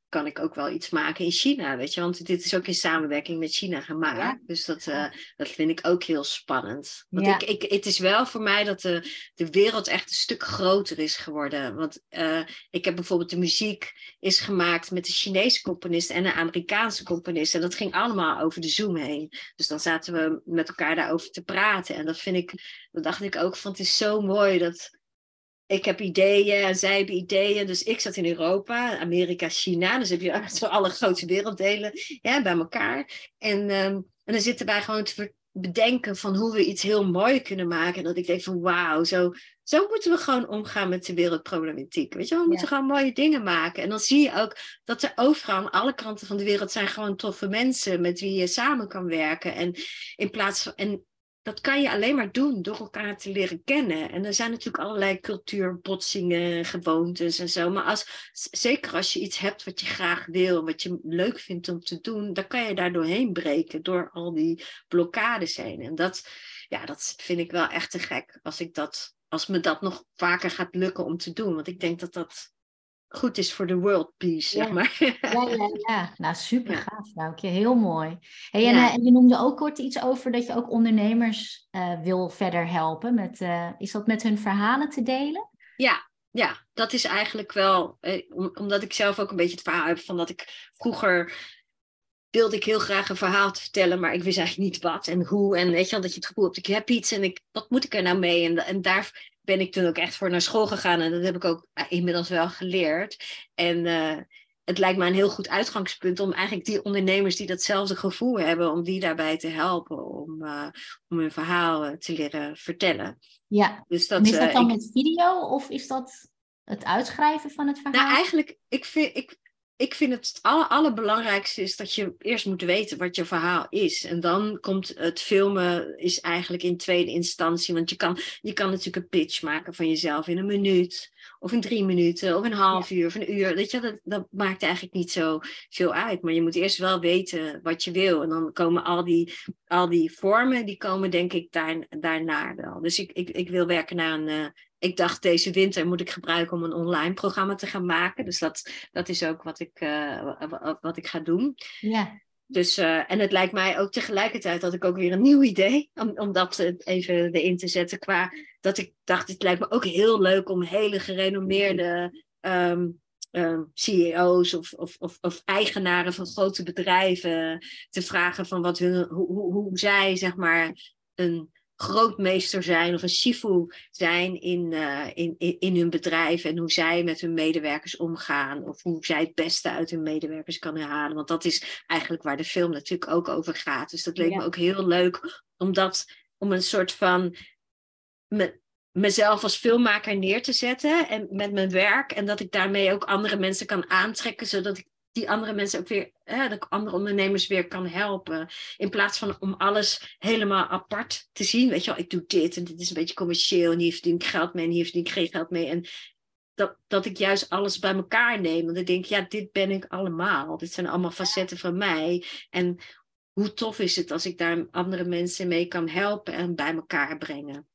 [0.08, 2.00] kan ik ook wel iets maken in China, weet je.
[2.00, 4.46] Want dit is ook in samenwerking met China gemaakt.
[4.46, 5.04] Dus dat, uh,
[5.36, 7.04] dat vind ik ook heel spannend.
[7.08, 10.42] Want ik, ik, het is wel voor mij dat de, de wereld echt een stuk
[10.42, 11.74] groter is geworden.
[11.74, 12.40] Want uh,
[12.70, 17.54] ik heb bijvoorbeeld de muziek is gemaakt met de Chinese componist en een Amerikaanse componist.
[17.54, 19.32] En dat ging allemaal over de Zoom heen.
[19.56, 21.94] Dus dan zaten we met elkaar daarover te praten.
[21.94, 22.52] En dat vind ik,
[22.92, 24.97] dat dacht ik ook van, het is zo mooi dat
[25.68, 27.66] ik heb ideeën en zij hebben ideeën.
[27.66, 29.98] Dus ik zat in Europa, Amerika, China.
[29.98, 31.92] Dus heb je zo alle grote werelddelen
[32.22, 33.30] ja, bij elkaar.
[33.38, 37.40] En, um, en dan zitten wij gewoon te bedenken van hoe we iets heel mooi
[37.42, 37.98] kunnen maken.
[37.98, 42.14] En dat ik denk van wauw, zo, zo moeten we gewoon omgaan met de wereldproblematiek.
[42.14, 43.82] Weet je, we moeten gewoon mooie dingen maken.
[43.82, 46.88] En dan zie je ook dat er overal aan alle kanten van de wereld zijn
[46.88, 49.54] gewoon toffe mensen met wie je samen kan werken.
[49.54, 49.74] En
[50.16, 50.74] in plaats van.
[50.74, 51.06] En
[51.48, 54.10] dat kan je alleen maar doen door elkaar te leren kennen.
[54.10, 57.70] En er zijn natuurlijk allerlei cultuurbotsingen, gewoontes en zo.
[57.70, 61.68] Maar als, zeker als je iets hebt wat je graag wil, wat je leuk vindt
[61.68, 65.80] om te doen, dan kan je daar doorheen breken door al die blokkades heen.
[65.80, 66.28] En dat,
[66.68, 68.38] ja, dat vind ik wel echt te gek.
[68.42, 71.54] Als, ik dat, als me dat nog vaker gaat lukken om te doen.
[71.54, 72.52] Want ik denk dat dat
[73.08, 74.96] goed is voor de world peace, zeg maar.
[74.98, 76.12] Ja, ja, ja.
[76.16, 77.48] Nou, super gaaf, Vrouwtje.
[77.48, 78.18] Heel mooi.
[78.50, 82.28] Hey, en, uh, je noemde ook kort iets over dat je ook ondernemers uh, wil
[82.28, 83.14] verder helpen.
[83.14, 85.48] Met, uh, is dat met hun verhalen te delen?
[85.76, 87.98] Ja, ja, dat is eigenlijk wel,
[88.52, 91.32] omdat ik zelf ook een beetje het verhaal heb van dat ik vroeger
[92.30, 95.24] wilde ik heel graag een verhaal te vertellen, maar ik wist eigenlijk niet wat en
[95.24, 95.56] hoe.
[95.56, 97.70] En weet je wel, dat je het gevoel hebt, ik heb iets en ik, wat
[97.70, 98.44] moet ik er nou mee?
[98.44, 101.36] En, en daar ben ik toen ook echt voor naar school gegaan en dat heb
[101.36, 103.24] ik ook eh, inmiddels wel geleerd.
[103.54, 104.16] En uh,
[104.64, 108.72] het lijkt me een heel goed uitgangspunt om eigenlijk die ondernemers die datzelfde gevoel hebben,
[108.72, 110.68] om die daarbij te helpen om, uh,
[111.08, 113.18] om hun verhaal te leren vertellen.
[113.46, 116.28] Ja, dus dat, is dat dan met video of is dat
[116.64, 118.02] het uitschrijven van het verhaal?
[118.02, 119.36] Nou, eigenlijk, ik vind, ik,
[119.78, 124.04] ik vind het aller, allerbelangrijkste is dat je eerst moet weten wat je verhaal is.
[124.04, 127.74] En dan komt het filmen is eigenlijk in tweede instantie.
[127.74, 131.16] Want je kan, je kan natuurlijk een pitch maken van jezelf in een minuut.
[131.38, 133.54] Of in drie minuten, of een half uur, of een uur.
[133.54, 136.22] Weet je, dat, dat maakt eigenlijk niet zo veel uit.
[136.22, 138.22] Maar je moet eerst wel weten wat je wil.
[138.22, 139.32] En dan komen al die,
[139.66, 142.80] al die vormen, die komen denk ik daar, daarna wel.
[142.80, 144.46] Dus ik, ik, ik wil werken naar een, uh,
[144.78, 148.24] ik dacht deze winter moet ik gebruiken om een online programma te gaan maken.
[148.24, 150.32] Dus dat, dat is ook wat ik, uh,
[150.80, 151.54] wat ik ga doen.
[151.80, 152.20] Ja.
[152.46, 155.90] Dus, uh, en het lijkt mij ook tegelijkertijd dat ik ook weer een nieuw idee,
[155.94, 159.84] om, om dat even erin te zetten, qua dat ik dacht, het lijkt me ook
[159.84, 163.00] heel leuk om hele gerenommeerde um,
[163.30, 169.06] um, CEO's of, of, of, of, eigenaren van grote bedrijven te vragen van wat hun,
[169.08, 171.50] hoe, hoe, hoe zij zeg maar een
[171.80, 176.70] grootmeester zijn of een shifu zijn in, uh, in, in, in, hun bedrijf en hoe
[176.70, 181.16] zij met hun medewerkers omgaan of hoe zij het beste uit hun medewerkers kan halen.
[181.16, 183.90] Want dat is eigenlijk waar de film natuurlijk ook over gaat.
[183.90, 186.04] Dus dat leek me ook heel leuk om dat,
[186.38, 187.36] om een soort van
[188.28, 188.60] me,
[188.90, 193.04] mezelf als filmmaker neer te zetten en met mijn werk en dat ik daarmee ook
[193.04, 194.86] andere mensen kan aantrekken zodat ik
[195.18, 198.48] die andere mensen ook weer, dat andere ondernemers weer kan helpen.
[198.76, 201.68] In plaats van om alles helemaal apart te zien.
[201.68, 204.14] Weet je wel, ik doe dit en dit is een beetje commercieel en hier verdien
[204.14, 205.66] ik geld mee en hier verdien ik geen geld mee.
[205.66, 205.84] En
[206.54, 208.64] dat, dat ik juist alles bij elkaar neem.
[208.64, 210.56] Want ik denk, ja, dit ben ik allemaal.
[210.56, 212.24] Dit zijn allemaal facetten van mij.
[212.50, 212.78] En
[213.32, 217.18] hoe tof is het als ik daar andere mensen mee kan helpen en bij elkaar
[217.18, 217.68] brengen.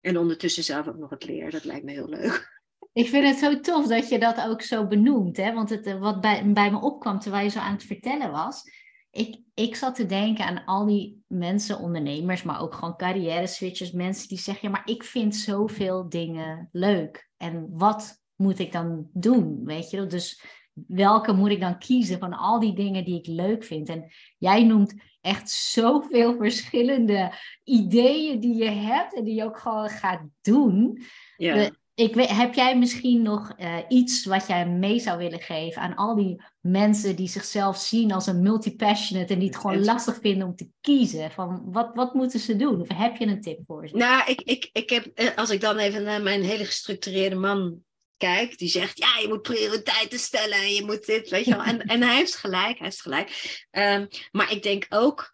[0.00, 1.50] En ondertussen zelf ook nog het leren.
[1.50, 2.56] Dat lijkt me heel leuk.
[2.98, 5.36] Ik vind het zo tof dat je dat ook zo benoemt.
[5.36, 5.52] Hè?
[5.52, 8.62] Want het, eh, wat bij, bij me opkwam terwijl je zo aan het vertellen was.
[9.10, 13.92] Ik, ik zat te denken aan al die mensen, ondernemers, maar ook gewoon carrière switchers.
[13.92, 17.30] Mensen die zeggen, ja, maar ik vind zoveel dingen leuk.
[17.36, 19.64] En wat moet ik dan doen?
[19.64, 20.42] Weet je, dus
[20.86, 23.88] welke moet ik dan kiezen van al die dingen die ik leuk vind?
[23.88, 27.32] En jij noemt echt zoveel verschillende
[27.64, 31.02] ideeën die je hebt en die je ook gewoon gaat doen.
[31.36, 35.82] Ja Ik weet, heb jij misschien nog uh, iets wat jij mee zou willen geven
[35.82, 40.18] aan al die mensen die zichzelf zien als een multi-passionate en die het gewoon lastig
[40.20, 41.30] vinden om te kiezen?
[41.30, 42.80] Van wat, wat moeten ze doen?
[42.80, 43.96] Of heb je een tip voor ze?
[43.96, 47.84] Nou, ik, ik, ik heb, eh, als ik dan even naar mijn hele gestructureerde man
[48.16, 51.64] kijk, die zegt, ja, je moet prioriteiten stellen en je moet dit, weet je wel.
[51.64, 53.66] En, en hij heeft gelijk, hij heeft gelijk.
[53.70, 55.32] Um, maar ik denk ook,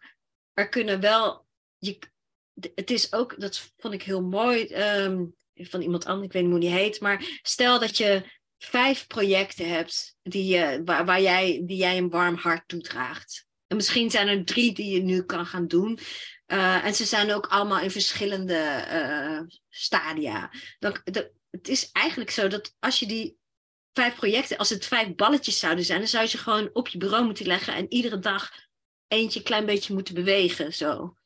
[0.53, 1.45] er kunnen wel,
[1.77, 1.99] je,
[2.75, 6.51] het is ook, dat vond ik heel mooi, um, van iemand anders, ik weet niet
[6.51, 8.23] hoe die heet, maar stel dat je
[8.57, 13.45] vijf projecten hebt die, je, waar, jij, die jij een warm hart toedraagt.
[13.67, 15.99] En misschien zijn er drie die je nu kan gaan doen.
[16.47, 20.51] Uh, en ze zijn ook allemaal in verschillende uh, stadia.
[20.79, 23.37] Dan, de, het is eigenlijk zo dat als je die
[23.93, 26.97] vijf projecten, als het vijf balletjes zouden zijn, dan zou je ze gewoon op je
[26.97, 28.51] bureau moeten leggen en iedere dag
[29.07, 30.73] eentje een klein beetje moeten bewegen.
[30.73, 31.17] Zo.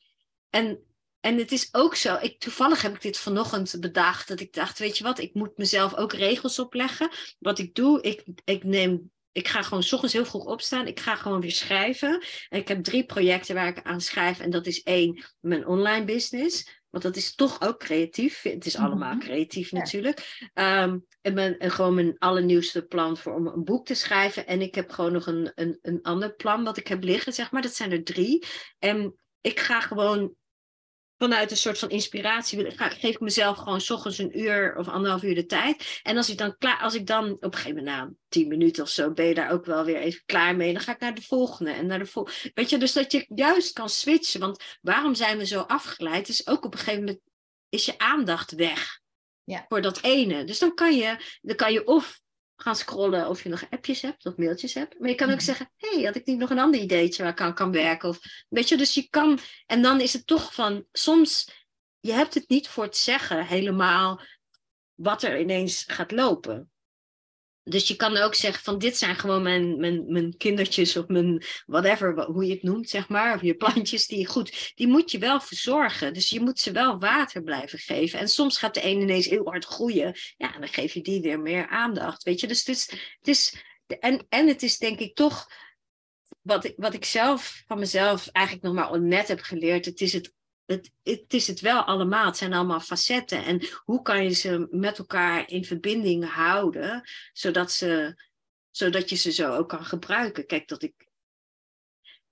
[0.50, 0.84] En
[1.20, 4.78] en het is ook zo, ik, toevallig heb ik dit vanochtend bedacht, dat ik dacht,
[4.78, 7.10] weet je wat, ik moet mezelf ook regels opleggen.
[7.38, 10.86] Wat ik doe, ik, ik neem ik ga gewoon s ochtends heel vroeg opstaan.
[10.86, 12.24] Ik ga gewoon weer schrijven.
[12.48, 14.40] En ik heb drie projecten waar ik aan schrijf.
[14.40, 16.82] En dat is één, mijn online business.
[16.90, 18.42] Want dat is toch ook creatief.
[18.42, 19.20] Het is allemaal mhm.
[19.20, 20.48] creatief natuurlijk.
[20.54, 24.46] Ehm, en, mijn, en gewoon mijn allernieuwste plan voor om een boek te schrijven.
[24.46, 27.50] En ik heb gewoon nog een, een, een ander plan wat ik heb liggen, zeg
[27.50, 27.62] maar.
[27.62, 28.46] Dat zijn er drie.
[28.78, 30.34] En ik ga gewoon
[31.22, 35.22] vanuit een soort van inspiratie geef ik mezelf gewoon s ochtends een uur of anderhalf
[35.22, 36.00] uur de tijd.
[36.02, 38.82] En als ik dan klaar, als ik dan op een gegeven moment na tien minuten
[38.82, 41.14] of zo ben je daar ook wel weer even klaar mee, dan ga ik naar
[41.14, 42.50] de volgende en naar de volgende.
[42.54, 44.40] Weet je, dus dat je juist kan switchen.
[44.40, 46.28] Want waarom zijn we zo afgeleid?
[46.28, 47.20] Is ook op een gegeven moment
[47.68, 49.00] is je aandacht weg.
[49.44, 49.64] Ja.
[49.68, 50.44] Voor dat ene.
[50.44, 52.20] Dus dan kan je, dan kan je of
[52.62, 54.98] gaan scrollen of je nog appjes hebt of mailtjes hebt.
[54.98, 55.44] Maar je kan ook mhm.
[55.44, 58.08] zeggen, hé, hey, had ik niet nog een ander ideetje waar ik aan kan werken?
[58.08, 61.50] Of, weet je, dus je kan, en dan is het toch van, soms,
[62.00, 64.20] je hebt het niet voor het zeggen helemaal
[64.94, 66.69] wat er ineens gaat lopen.
[67.64, 71.42] Dus je kan ook zeggen van dit zijn gewoon mijn, mijn, mijn kindertjes of mijn
[71.66, 73.34] whatever, hoe je het noemt, zeg maar.
[73.34, 76.14] Of je plantjes die goed, die moet je wel verzorgen.
[76.14, 78.18] Dus je moet ze wel water blijven geven.
[78.18, 80.14] En soms gaat de een ineens heel hard groeien.
[80.36, 82.46] Ja, dan geef je die weer meer aandacht, weet je.
[82.46, 83.54] Dus het is, het is
[83.98, 85.50] en, en het is denk ik toch,
[86.40, 89.84] wat ik, wat ik zelf van mezelf eigenlijk nog maar net heb geleerd.
[89.84, 90.32] Het is het
[90.70, 92.26] het, het, is het wel allemaal.
[92.26, 93.44] Het zijn allemaal facetten.
[93.44, 98.20] En hoe kan je ze met elkaar in verbinding houden, zodat, ze,
[98.70, 100.46] zodat je ze zo ook kan gebruiken?
[100.46, 100.94] Kijk, dat ik.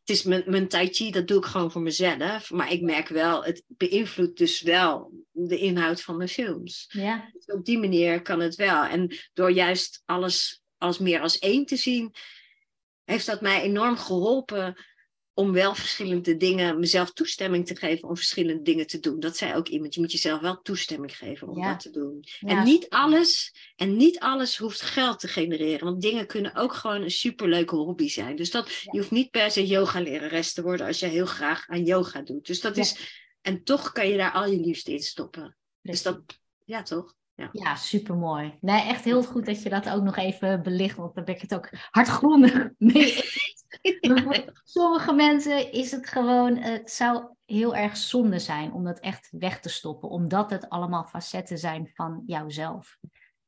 [0.01, 2.51] Het is mijn, mijn tai chi, dat doe ik gewoon voor mezelf.
[2.51, 6.87] Maar ik merk wel, het beïnvloedt dus wel de inhoud van mijn films.
[6.89, 7.31] Ja.
[7.33, 8.85] Dus op die manier kan het wel.
[8.85, 12.15] En door juist alles als meer als één te zien,
[13.05, 14.77] heeft dat mij enorm geholpen
[15.39, 19.21] om wel verschillende dingen, mezelf toestemming te geven om verschillende dingen te doen.
[19.21, 22.25] Dat zei ook iemand, je moet jezelf wel toestemming geven om dat te doen.
[22.41, 27.03] en niet alles, en niet alles hoeft geld te genereren, want dingen kunnen ook gewoon
[27.03, 28.37] een superleuke hobby zijn.
[28.37, 31.69] Dus dat, je hoeft niet per se yoga lerares te worden als je heel graag
[31.69, 32.47] aan yoga doet.
[32.47, 32.97] Dus dat is,
[33.41, 35.57] en toch kan je daar al je liefde in stoppen.
[35.83, 36.21] Dus dat,
[36.65, 37.15] ja toch?
[37.35, 37.49] Ja.
[37.53, 38.57] ja, supermooi.
[38.61, 41.41] Nee, echt heel goed dat je dat ook nog even belicht, want daar ben ik
[41.41, 43.15] het ook hardgrondig mee
[44.23, 49.29] voor sommige mensen is het gewoon, het zou heel erg zonde zijn om dat echt
[49.31, 52.99] weg te stoppen, omdat het allemaal facetten zijn van jouzelf.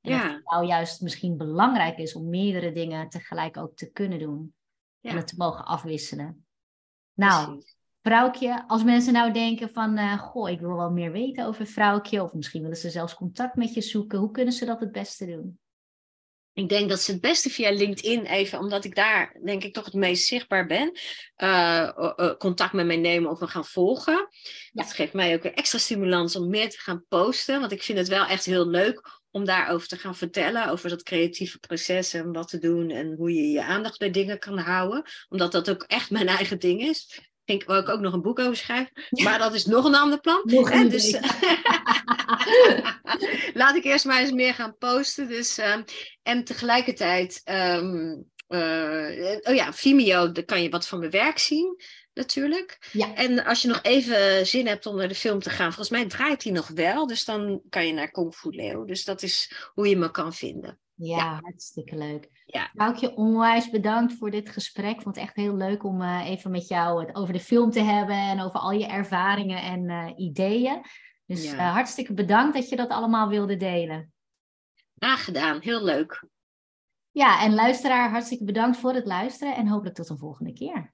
[0.01, 0.33] En ja.
[0.33, 4.55] het jou juist misschien belangrijk is om meerdere dingen tegelijk ook te kunnen doen.
[5.01, 6.47] En het te mogen afwisselen.
[7.15, 7.63] Nou,
[8.03, 12.23] vrouwtje, als mensen nou denken van, uh, goh, ik wil wel meer weten over vrouwtje,
[12.23, 15.27] of misschien willen ze zelfs contact met je zoeken, hoe kunnen ze dat het beste
[15.27, 15.59] doen?
[16.53, 19.85] Ik denk dat ze het beste via LinkedIn even, omdat ik daar denk ik toch
[19.85, 20.99] het meest zichtbaar ben,
[21.37, 24.29] uh, contact met mij nemen of me gaan volgen.
[24.73, 27.99] Dat geeft mij ook een extra stimulans om meer te gaan posten, want ik vind
[27.99, 32.33] het wel echt heel leuk om daarover te gaan vertellen, over dat creatieve proces en
[32.33, 35.83] wat te doen en hoe je je aandacht bij dingen kan houden, omdat dat ook
[35.83, 38.93] echt mijn eigen ding is ik wil ik ook nog een boek over schrijven.
[39.25, 40.41] Maar dat is nog een ander plan.
[40.45, 41.13] Nog een dus,
[43.61, 45.29] laat ik eerst maar eens meer gaan posten.
[45.29, 45.83] Dus, ehm,
[46.23, 48.31] en tegelijkertijd, um,
[49.43, 51.77] oh ja, Vimeo, daar kan je wat van mijn werk zien
[52.15, 52.89] natuurlijk.
[52.93, 53.15] Ja.
[53.15, 56.07] En als je nog even zin hebt om naar de film te gaan, volgens mij
[56.07, 57.07] draait hij nog wel.
[57.07, 58.85] Dus dan kan je naar Kung Fu Leo.
[58.85, 60.79] Dus dat is hoe je me kan vinden.
[61.03, 62.29] Ja, hartstikke leuk.
[62.47, 62.95] Ja.
[62.95, 64.95] je onwijs bedankt voor dit gesprek.
[64.95, 67.71] Ik vond het echt heel leuk om uh, even met jou het over de film
[67.71, 70.81] te hebben en over al je ervaringen en uh, ideeën.
[71.27, 71.55] Dus ja.
[71.55, 74.13] uh, hartstikke bedankt dat je dat allemaal wilde delen.
[74.95, 76.29] Graag gedaan, heel leuk.
[77.11, 80.93] Ja, en luisteraar, hartstikke bedankt voor het luisteren en hopelijk tot een volgende keer.